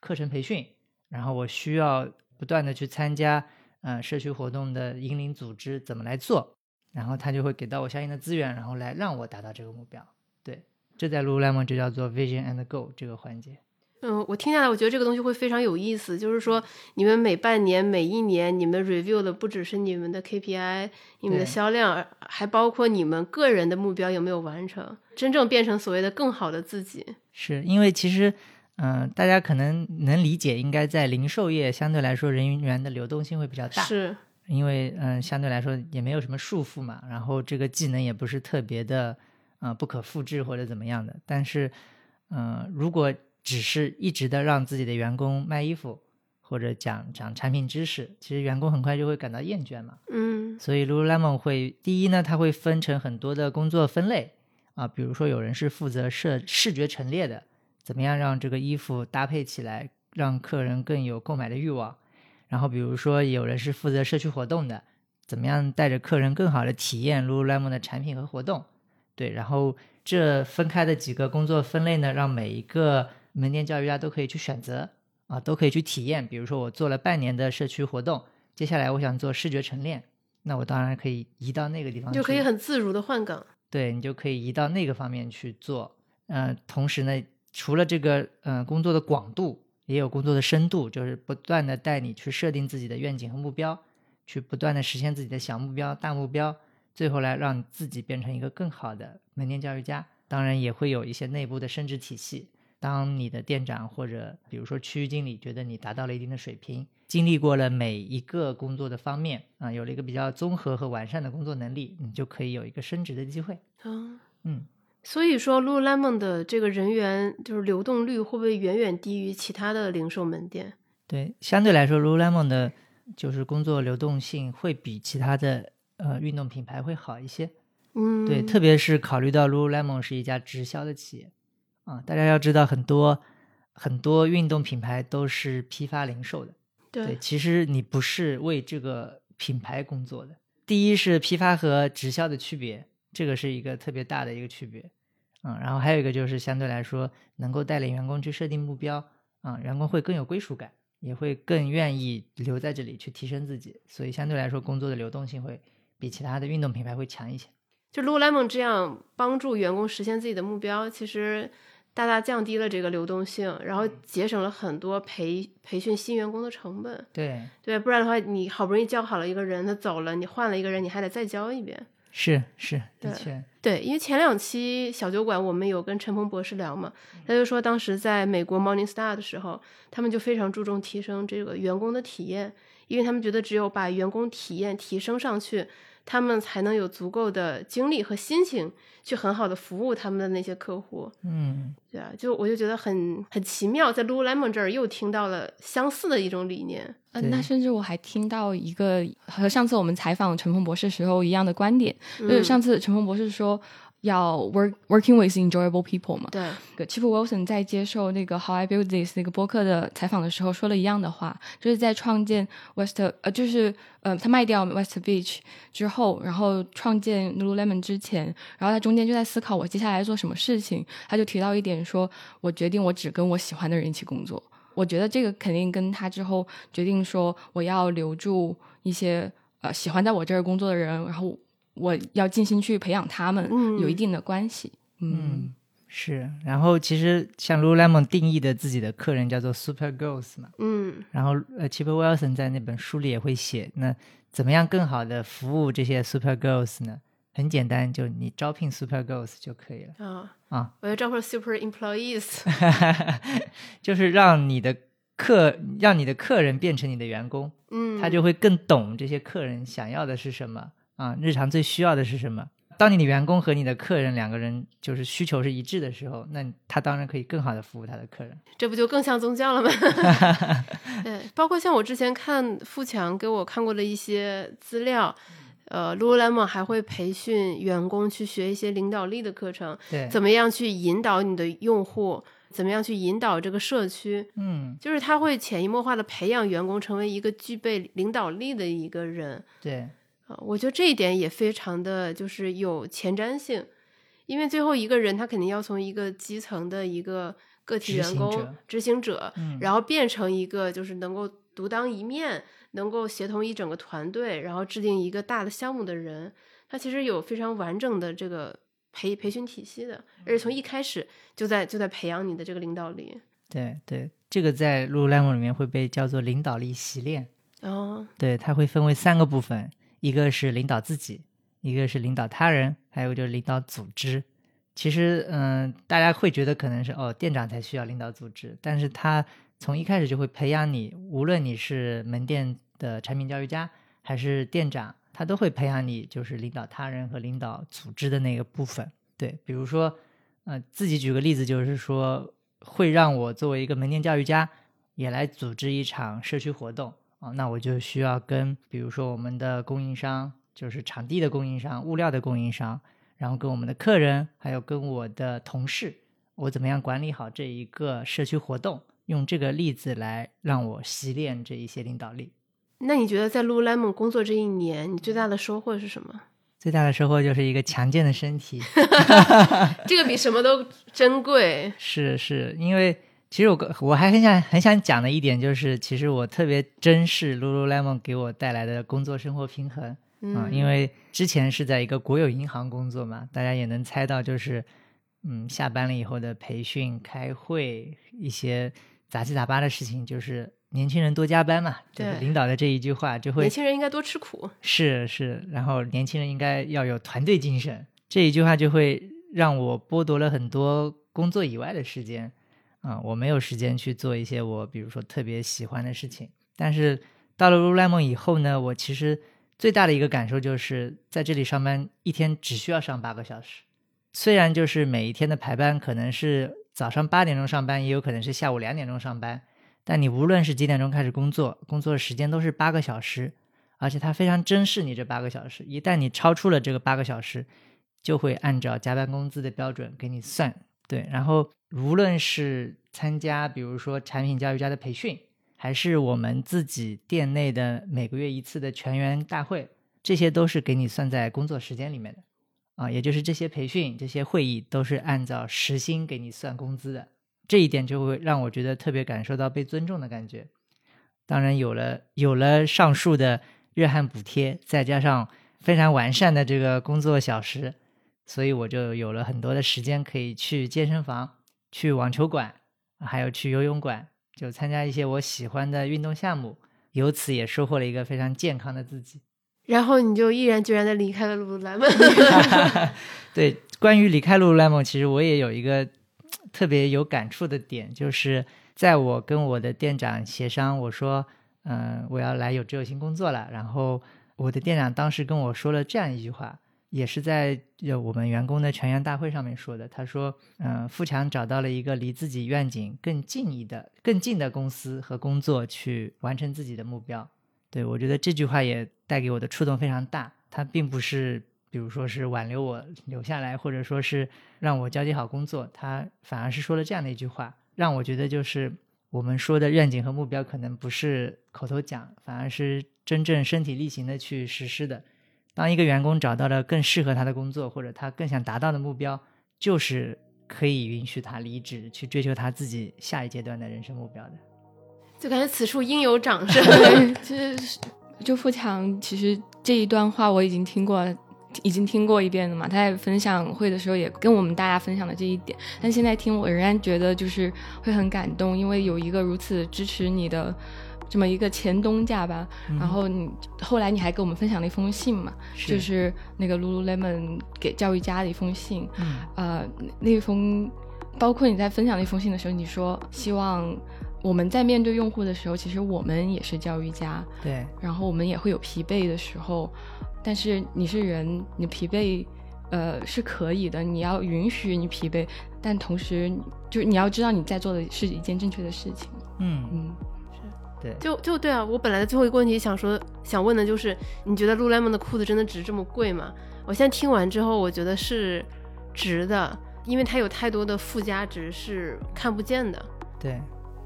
[0.00, 0.66] 课程培训，
[1.08, 3.46] 然后我需要不断的去参加
[3.82, 6.56] 呃社区活动的引领组织怎么来做，
[6.90, 10.04] 然后他就会给到我相应的资源，然后来让我达到这个目标。
[10.42, 10.64] 对，
[10.98, 13.58] 这在 Lululemon 就叫做 Vision and Goal 这个环节。
[14.02, 16.18] 嗯，我听下来，我觉得这个东西会非常有意思。
[16.18, 16.62] 就是说，
[16.94, 20.88] 你们每半年、每一年，你们 review 的不只是你们的 KPI、
[21.20, 27.04] 你们的销量，还包括你们个人的目标有没有完成，真正变成所谓的更好的自己。
[27.32, 28.32] 是因为其实，
[28.76, 39.14] 嗯、大家可能能理解，应该在零售业相对来说人员的流动性会比较大，是，因为嗯、相对来说也没有什么束缚嘛，然后这个技能也不是特别的，
[39.58, 41.14] 呃，不可复制或者怎么样的。
[41.26, 41.70] 但是，
[42.30, 43.12] 嗯、如果
[43.42, 46.00] 只是一直的让自己的员工卖衣服
[46.40, 49.98] 或者讲讲产品知识，其实员工很快就会感到厌倦嘛。
[50.10, 54.32] 嗯所以 Lululemon 会第一呢，它会分成很多的工作分类
[54.74, 57.44] 啊，比如说有人是负责视视觉陈列的，
[57.82, 61.96] 怎么样让这个衣服搭配起来，让客人更有购买的欲望。
[62.48, 64.82] 然后比如说有人是负责社区活动的，
[65.24, 68.64] 怎么样带着客人更好的体验 Lululemon 的产品和活动？
[69.14, 74.88] 对，然后这分开的几个工作分类呢，让每一个门店教育家都可以去选择
[75.26, 76.26] 啊，都可以去体验。
[76.26, 78.24] 比如说我做了半年的社区活动，
[78.54, 80.02] 接下来我想做视觉晨练，
[80.42, 83.44] 那我当然可以移到那个地方去，就可以很自如的换岗。
[83.70, 85.96] 对你就可以移到那个方面去做。
[86.26, 87.22] 嗯，同时呢，
[87.52, 93.80] 除了这个嗯工作的广度，也有工作的深度，就是不断的带你去设定自己的愿景和目标，
[94.26, 96.54] 去不断的实现自己的小目标、大目标，
[96.94, 100.04] 最后来让自己变成一个更好的门店教育家。
[100.26, 102.48] 当然也会有一些内部的升职体系。
[102.80, 113.54] 当你的店长或者比如说区域经理觉得你达到了一定的水平，经历过了每一个工作的方面啊，有了一个比较综合和完善的工作能力，你就可以有一个升职的机会。
[113.82, 114.66] 啊，嗯。
[115.02, 120.74] 所以说，Lululemon 的这个人员就是流动率会不会远远低于其他的零售门店？
[121.06, 122.70] 对，相对来说，Lululemon 的
[123.16, 127.50] 就是工作流动性会比其他的呃运动品牌会好一些。
[127.94, 131.32] 嗯，对，特别是考虑到 Lululemon 是一家直销的企业
[131.90, 133.20] 啊，大家要知道很多
[133.72, 136.54] 很多运动品牌都是批发零售的。
[136.90, 140.36] 对，其实你不是为这个品牌工作的。
[140.66, 142.86] 第一是批发和直销的区别。
[143.12, 144.88] 这个是一个特别大的一个区别，
[145.42, 149.04] 嗯，然后还有一个就是相对来说能够带领员工去设定目标，
[149.42, 150.70] 啊，员工会更有归属感，
[151.00, 155.60] 也会更愿意留在这里去提升自己，所以相对来说工作的流动性会
[155.98, 157.48] 比其他的运动品牌会强一些。
[157.90, 161.50] 就 Lululemon 这样帮助员工实现自己的目标，其实
[162.00, 167.06] 大大降低了这个流动性，然后节省了很多培培训新员工的成本。
[167.12, 171.78] 对对，不然的话，你好不容易教好了一个人，他走了，你换了一个人，你还得再教一遍。
[172.10, 176.90] 是是，的确，对，因为前两期小酒馆我们有跟陈鹏博士聊嘛，
[177.26, 182.50] 他就说当时在美国 Morning Star 的时候，他们就非常注重提升这个员工的体验，
[182.86, 185.66] 因为他们觉得只有把员工体验提升上去。
[186.04, 188.70] 他们才能有足够的精力和心情
[189.02, 191.10] 去很好的服务他们的那些客户。
[191.24, 196.94] 嗯，对啊，就我就觉得很很奇妙，在 Lululemon 这儿又听到了相似的一种理念。
[197.12, 203.60] 嗯，那甚至我还听到一个和上次我们采访陈峰博士时候一样的观点，就是上次陈峰博士说。
[204.02, 206.28] 要 work working with enjoyable people 嘛？
[206.30, 215.40] 对，Chip Wilson 在接受那个 How I Build This 那个播客的采访的时候说了一样的话，就是在创建 West 呃，就是呃，他卖掉 West Beach
[215.70, 218.24] 之后，然后创建 Lululemon 之前，
[218.58, 224.42] 然后他中间就在思考我接下来做什么事情，他就提到一点说，我决定我只跟我喜欢的人一起工作。
[224.74, 229.30] 我觉得这个肯定跟他之后决定说我要留住一些
[229.60, 231.36] 呃喜欢在我这儿工作的人，然后。
[231.74, 233.48] 我要尽心去培养他们，
[233.78, 234.72] 有一定的关系。
[235.00, 235.54] 嗯，
[235.86, 236.30] 是。
[236.44, 240.48] 然后其实像 Lululemon 定义的自己的客人叫做 Super Girls 嘛。
[240.58, 241.04] 嗯。
[241.10, 243.94] 然后呃，Chip Wilson 在那本书里也会写，那
[244.30, 247.00] 怎么样更好的服务这些 Super Girls 呢？
[247.32, 250.04] 很简单，就你招聘 Super Girls 就可以了。
[250.04, 250.74] 啊啊！
[250.80, 252.42] 我要招聘 Super Employees，
[253.80, 254.76] 就是让你的
[255.16, 260.72] 客让你的客人变成你的员工，嗯，他就会更懂这些客人想要的是什么。
[261.00, 262.46] 啊，日常最需要的是什么？
[262.76, 268.38] 当你的员工和你的客人两个人就是需求是一致的时候，那他当然可以更好的服务他的客人。
[268.58, 269.70] 这不就更像宗教了吗？
[271.02, 275.14] 对，包括像我之前看富强给我看过的一些资料，
[275.66, 289.88] 呃，Lululemon 还会培训员工去学一些领导力的课程，对，怎么样去引导你的用户，怎么样去引导这个社区，嗯，就是他会潜移默化的培养员工成为一个具备领导力的一个人，对。
[290.38, 293.64] 我觉得这一点也非常的就是有前瞻性，
[294.26, 306.32] 因为最后一个人他肯定要从一个基层的一个个体员工、执行者，然后变成一个就是能够独当一面、能够协同一整个团队，然后制定一个大的项目的人，
[306.68, 308.58] 他其实有非常完整的这个
[308.92, 313.20] 培培训体系的，而且从一开始就在就在培养你的这个领导力。
[313.48, 317.26] 对对，这个在 Lululemon 里面会被叫做领导力习练。
[317.62, 319.70] 哦，对，它会分为三个部分。
[320.00, 321.22] 一个是领导自己，
[321.60, 324.22] 一个是领导他人，还有就是领导组织。
[324.74, 329.24] 其实，嗯，大家会觉得可能是哦，店长才需要领导组织，但是他
[329.58, 333.68] 从一开始就会培养你，无论你是门店的产品教育家
[334.00, 338.90] 还是店长，他都会培养你，就是领导他人和领导组织的那个部分。
[339.18, 339.98] 对，比如说，
[340.44, 344.48] 呃，自己举个例子，就是说，会让我作为一个门店教育家，
[344.94, 346.94] 也来组织一场社区活动。
[347.20, 352.80] 啊，那我就需要跟，比如说我们的供应商，就是场地的供应商、物料的供应商，
[353.16, 355.94] 然后跟我们的客人，还有跟我的同事，
[356.34, 362.32] 我怎么样管理好这一个社区活动，用这个例子来让我习练这一些领导力。
[362.78, 366.22] 那你觉得在 Lululemon 工作这一年，你最大的收获是什么？
[366.58, 368.60] 最大的收获就是一个强健的身体。
[369.86, 371.72] 这个比什么都珍贵。
[371.76, 372.98] 是是，因为
[373.30, 384.62] 其实我我还很想很想讲的一点就是，其实我特别珍视 Lululemon 给我带来的工作生活平衡啊、因为之前是在一个国有银行工作嘛，大家也能猜到，就是
[385.22, 388.70] 嗯，下班了以后的培训、开会一些
[389.08, 394.50] 杂七杂八的事情，就是年轻人多加班嘛，就是对领导的这一句话就会年轻人应该多吃苦。
[394.60, 399.02] 是是，然后年轻人应该要有团队精神，这一句话就会
[399.32, 402.30] 让我剥夺了很多工作以外的时间
[402.80, 406.30] 啊、我没有时间去做一些我比如说特别喜欢的事情。
[406.56, 407.02] 但是
[407.36, 409.20] 到了 Lululemon 以后呢，我其实
[409.58, 413.62] 最大的一个感受就是在这里上班一天只需要上八个小时，
[414.12, 419.42] 虽然就是每一天的排班可能是早上八点钟上班，也有可能是下午两点钟上班，
[419.84, 423.32] 但你无论是几点钟开始工作，工作时间都是八个小时，
[423.76, 425.64] 而且他非常珍视你这八个小时。
[425.64, 427.44] 一旦你超出了这个八个小时，
[428.02, 430.54] 就会按照加班工资的标准给你算。
[430.90, 435.16] 对，然后无论是参加比如说产品教育家的培训，
[435.54, 439.68] 还是我们自己店内的每个月一次的全员大会，
[440.02, 442.20] 这些都是给你算在工作时间里面的。
[442.74, 447.06] 啊，也就是这些培训、这些会议都是按照时薪给你算工资的，
[447.46, 450.48] 这一点就会让我觉得特别感受到被尊重的感觉。
[451.24, 453.42] 当然，有了有了上述的
[453.74, 455.28] 热汗补贴，再加上
[455.60, 457.74] 非常完善的这个工作小时，
[458.30, 461.38] 所以我就有了很多的时间可以去健身房、
[461.72, 462.54] 去网球馆，
[463.04, 464.06] 还有去游泳馆，
[464.36, 466.56] 就参加一些我喜欢的运动项目，
[466.92, 469.20] 由此也收获了一个非常健康的自己。
[469.66, 472.90] 然后你就毅然决然的离开了 Lululemon。
[473.34, 475.88] 对，关于离开 Lululemon，其实我也有一个
[476.52, 481.26] 特别有感触的点，就是在我跟我的店长协商，我说，
[481.64, 483.48] 嗯、我要来有志有心工作了。
[483.50, 484.00] 然后
[484.36, 486.60] 我的店长当时跟我说了这样一句话，
[486.90, 489.88] 也是在呃我们员工的全员大会上面说的。
[489.88, 497.28] 他说，嗯、富强找到了一个离自己愿景更近一的、更近的公司和工作，去完成自己的目标。
[497.70, 500.32] 对我觉得这句话也带给我的触动非常大。
[500.50, 504.28] 它并不是，比如说是挽留我留下来，或者说是
[504.58, 508.72] 让我交接好工作，他反而是说了这样的一句话，让我觉得就是
[509.10, 515.04] 我们说的愿景和目标，可能不是口头讲，反而是真正身体力行的去实施的。
[515.60, 519.20] 当一个员工找到了更适合他的工作，或者他更想达到的目标，
[519.58, 524.30] 就是可以允许他离职，去追求他自己下一阶段的人生目标的。
[525.18, 526.64] 就感觉此处应有掌声。
[526.64, 527.78] 对，就是
[528.24, 531.06] 就富强，其实这一段话我已经听过，
[531.62, 532.66] 已经听过一遍了嘛。
[532.66, 537.52] 他在分享会的时候也跟我们大家分享了这一点，但现在听我仍然觉得就是
[537.82, 540.56] 会很感动，因为有一个如此支持你的
[541.10, 542.48] 这么一个前东家吧。
[542.78, 543.28] 然后你
[543.60, 548.88] 后来你还给我们分享了一封信嘛，是就是那个 Lululemon 给教育家的一封信。
[548.98, 550.70] 嗯呃，那封
[551.18, 553.76] 包括你在分享那封信的时候，你说希望
[554.22, 559.70] 我们在面对用户的时候，其实我们也是教育家，对，然后我们也会有疲惫的时候，
[560.22, 562.24] 但是你是人，你疲惫。
[562.72, 565.26] 呃，是可以的，你要允许你疲惫，
[565.60, 566.32] 但同时
[566.70, 569.10] 就是你要知道你在做的是一件正确的事情。
[569.40, 569.90] 嗯，嗯，
[570.80, 576.32] 对，就就对啊，我本来的最后一个问题想说想问的就是，你觉得 Lululemon 的裤子真的值这么贵吗？
[576.66, 578.44] 我现在听完之后，我觉得是
[578.94, 582.84] 值的，因为它有太多的附加值是看不见的。
[583.18, 583.40] 对。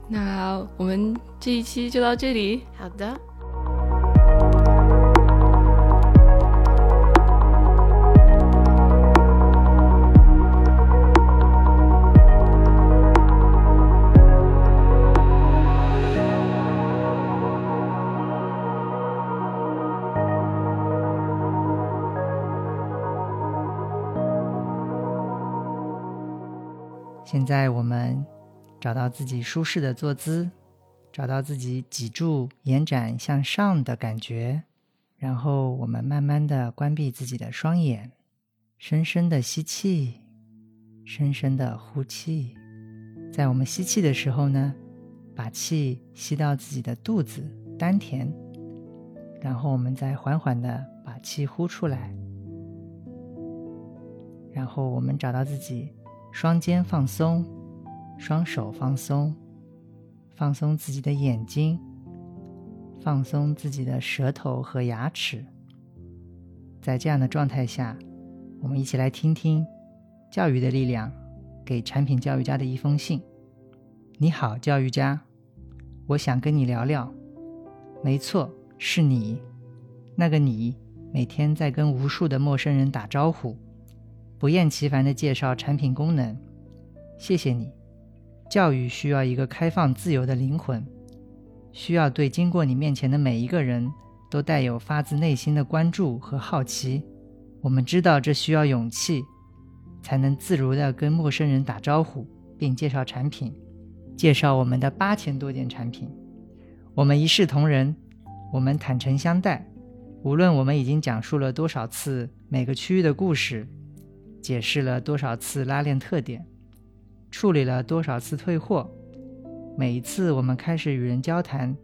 [0.07, 2.65] 那我们这一期就到这里。
[2.79, 3.19] 好的，
[27.35, 28.25] 现在我们
[28.81, 30.49] 找到自己舒适的坐姿，
[31.13, 34.63] 找到自己脊柱延展向上的感觉，
[35.17, 38.13] 然后我们慢慢的关闭自己的双眼，
[38.79, 40.21] 深深的吸气，
[41.05, 42.55] 深深的呼气。
[43.33, 44.73] 在我们吸气的时候呢，
[45.35, 47.43] 把气吸到自己的肚子
[47.77, 48.33] 丹田，
[49.41, 52.15] 然后我们再缓缓的把气呼出来，
[54.53, 55.91] 然后我们找到自己。
[56.35, 57.47] 双肩放松，
[58.19, 59.33] 双手放松，
[60.35, 61.79] 放松自己的眼睛，
[63.01, 65.45] 放松自己的舌头和牙齿。
[66.83, 67.97] 在这样的状态下，
[68.61, 69.65] 我们一起来听听
[70.29, 71.09] 教育的力量
[71.65, 73.23] 给产品教育家的一封信。
[74.19, 75.21] 你好，教育家，
[76.09, 77.09] 我想跟你聊聊。
[78.03, 79.41] 没错，是你，
[80.17, 80.77] 那个你，
[81.13, 83.57] 每天在跟无数的陌生人打招呼，
[84.45, 86.37] 不厌其烦地介绍产品功能。
[87.17, 87.73] 谢谢你。
[88.51, 90.87] 教育需要一个开放自由的灵魂，
[91.73, 93.91] 需要对经过你面前的每一个人
[94.31, 97.03] 都带有发自内心的关注和好奇。
[97.63, 99.23] 我们知道这需要勇气，
[100.03, 102.27] 才能自如地跟陌生人打招呼，
[102.59, 103.51] 并介绍产品，
[104.15, 106.07] 介绍我们的八千多件产品。
[106.95, 107.97] 我们一视同仁，
[108.53, 109.67] 我们坦诚相待。
[110.23, 113.67] 无论我们已经讲述了多少次每个区域的故事，
[114.45, 116.45] 解释了多少次拉链特点。
[117.31, 118.91] 处理了多少次退货？
[119.75, 121.75] 每一次我们开始与人交谈，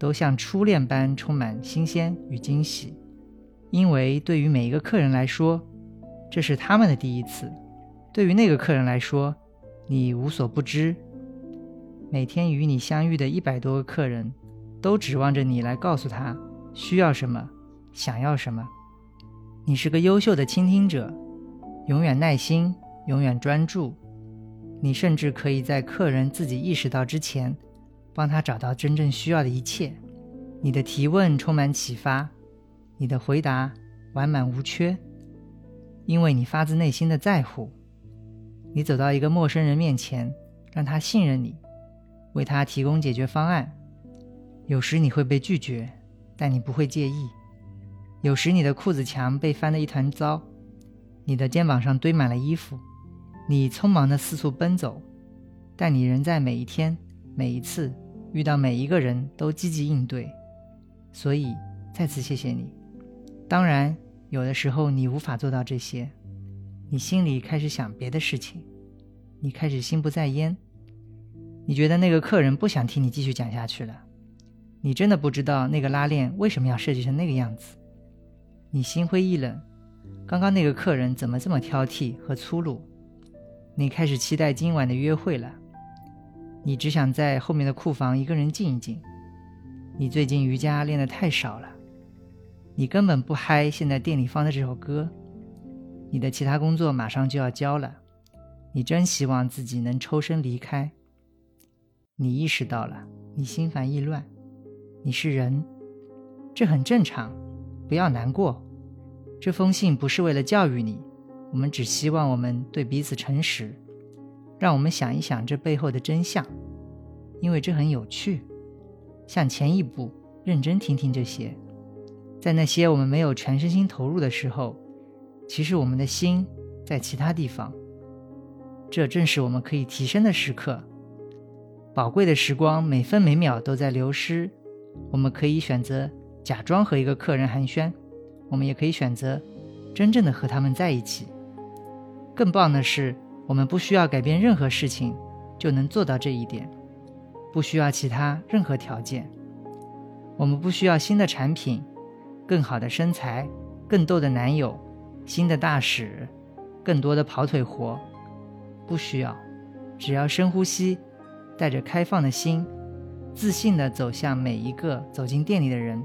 [0.00, 2.92] 都像初恋般充满新鲜与惊喜，
[3.70, 5.64] 因为对于每一个客人来说，
[6.28, 7.46] 这是他们的第一次；
[8.12, 9.32] 对于那个客人来说，
[9.86, 10.96] 你无所不知。
[12.10, 14.32] 每天与你相遇的一百多个客人，
[14.80, 16.36] 都指望着你来告诉他
[16.74, 17.48] 需要什么，
[17.92, 18.68] 想要什么。
[19.64, 21.14] 你是个优秀的倾听者，
[21.86, 22.74] 永远耐心，
[23.06, 23.94] 永远专注。
[24.80, 27.56] 你甚至可以在客人自己意识到之前，
[28.14, 29.92] 帮他找到真正需要的一切。
[30.60, 32.28] 你的提问充满启发，
[32.96, 33.72] 你的回答
[34.14, 34.96] 完满无缺，
[36.06, 37.70] 因为你发自内心的在乎。
[38.72, 40.32] 你走到一个陌生人面前，
[40.72, 41.56] 让他信任你，
[42.32, 43.70] 为他提供解决方案。
[44.66, 45.88] 有时你会被拒绝，
[46.36, 47.28] 但你不会介意。
[48.22, 50.40] 有时你的裤子墙被翻得一团糟，
[51.24, 52.78] 你的肩膀上堆满了衣服。
[53.48, 55.02] 你匆忙的四处奔走，
[55.76, 56.96] 但你仍在每一天、
[57.34, 57.92] 每一次
[58.32, 60.30] 遇到每一个人都积极应对。
[61.12, 61.54] 所以，
[61.92, 62.72] 再次谢谢你。
[63.48, 63.94] 当然，
[64.30, 66.08] 有的时候你无法做到这些，
[66.88, 68.62] 你心里开始想别的事情，
[69.40, 70.56] 你开始心不在焉。
[71.66, 73.94] 你觉得那个客人不想听你继续讲下去了，
[74.80, 77.76] 你真的不知道那个拉链为什么要设计成那个样子。
[78.70, 79.60] 你心灰意冷，
[80.32, 82.80] 刚刚那个客人怎么这么挑剔和粗鲁？
[83.74, 85.54] 你开始期待今晚的约会了，
[86.64, 88.98] 你只想在后面的库房一个人静一静。
[89.98, 91.68] 你最近瑜伽练得太少了，
[92.74, 93.70] 你根本不嗨。
[93.70, 95.06] 现在店里放的这首歌，
[96.10, 97.94] 你的其他工作马上就要交了，
[98.72, 100.90] 你真希望自己能抽身离开。
[102.16, 103.06] 你意识到了，
[103.36, 104.24] 你心烦意乱，
[105.04, 105.62] 你是人，
[106.54, 107.30] 这很正常，
[107.86, 108.66] 不要难过。
[109.42, 111.00] 这封信不是为了教育你。
[111.50, 113.74] 我们只希望我们对彼此诚实，
[114.56, 116.46] 让我们想一想这背后的真相，
[117.40, 118.46] 因为这很有趣。
[119.26, 120.12] 向前一步，
[120.44, 121.52] 认真听听这些。
[122.40, 124.76] 在那些我们没有全身心投入的时候，
[125.48, 126.46] 其实我们的心
[126.86, 127.72] 在其他地方。
[128.92, 130.80] 这正是我们可以提升的时刻。
[131.92, 134.48] 宝贵的时光每分每秒都在流失。
[135.10, 136.08] 我们可以选择
[136.44, 137.92] 假装和一个客人寒暄，
[138.52, 139.40] 我们也可以选择
[139.94, 141.26] 真正的和他们在一起。
[142.34, 145.16] 更棒的是，我们不需要改变任何事情，
[145.58, 146.68] 就能做到这一点，
[147.50, 149.26] 不需要其他任何条件。
[150.36, 151.82] 我们不需要新的产品、
[152.46, 153.48] 更好的身材、
[153.88, 154.78] 更逗的男友、
[155.24, 156.28] 新的大使、
[156.84, 157.98] 更多的跑腿活，
[158.86, 159.34] 不需要。
[159.98, 160.98] 只要深呼吸，
[161.56, 162.66] 带着开放的心，
[163.34, 166.02] 自信地走向每一个走进店里的人，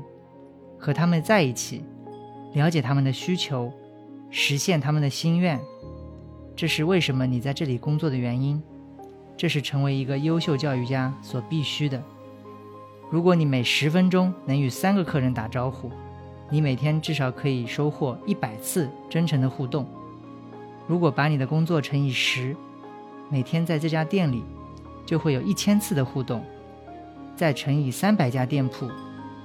[0.77, 1.83] 和他们在一起，
[2.57, 3.71] 了解他们的需求，
[4.31, 5.59] 实现他们的心愿。
[6.55, 8.59] 这是为什么你在这里工作的原因，
[9.37, 12.01] 这是成为一个优秀教育家所必须的。
[13.11, 15.91] 如果你每十分钟能与三个客人打招呼，
[16.49, 19.87] 你每天至少可以收获一百次真诚的互动。
[20.87, 22.57] 如果把你的工作乘以十，
[23.29, 24.43] 每天在这家店里
[25.05, 26.43] 就会有一千次的互动，
[27.35, 28.89] 再乘以三百家店铺，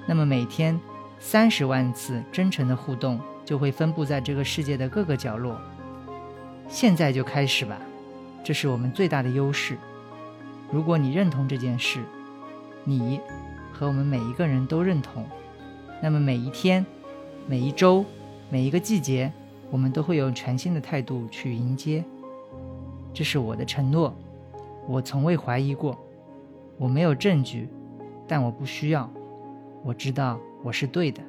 [0.09, 0.81] 那么每天
[1.25, 5.57] 三十万次真诚的互动就会分布在这个世界的各个角落。
[6.69, 7.79] 现在就开始吧，
[8.43, 9.79] 这是我们最大的优势。
[10.71, 12.01] 如果你认同这件事，
[12.83, 13.21] 你
[13.73, 15.25] 和我们每一个人都认同，
[16.03, 16.85] 那么每一天、
[17.47, 18.05] 每一周、
[18.51, 19.33] 每一个季节，
[19.71, 22.05] 我们都会用全新的态度去迎接。
[23.15, 24.13] 这是我的承诺，
[24.89, 25.97] 我从未怀疑过。
[26.79, 27.69] 我没有证据，
[28.27, 29.09] 但我不需要。
[29.85, 31.23] 我知道我是对的。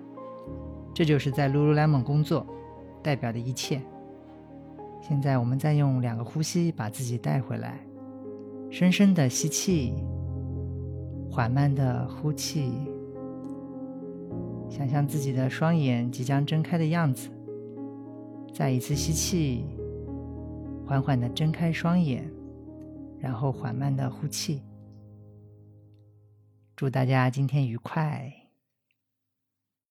[0.94, 2.46] 这就是在 Lululemon 工作
[3.02, 3.82] 代表的一切。
[5.02, 7.80] 现在，我们再用两个呼吸把自己带回来，
[8.70, 9.94] 深深的吸气，
[11.30, 12.72] 缓慢的呼气，
[14.70, 17.30] 想象自己的双眼即将睁开的样子。
[18.54, 19.66] 再一次吸气，
[20.88, 21.02] 缓。
[21.02, 22.32] 缓的睁开双眼，
[23.20, 24.62] 然后缓慢的呼气。
[26.76, 28.43] 祝大家今天愉快。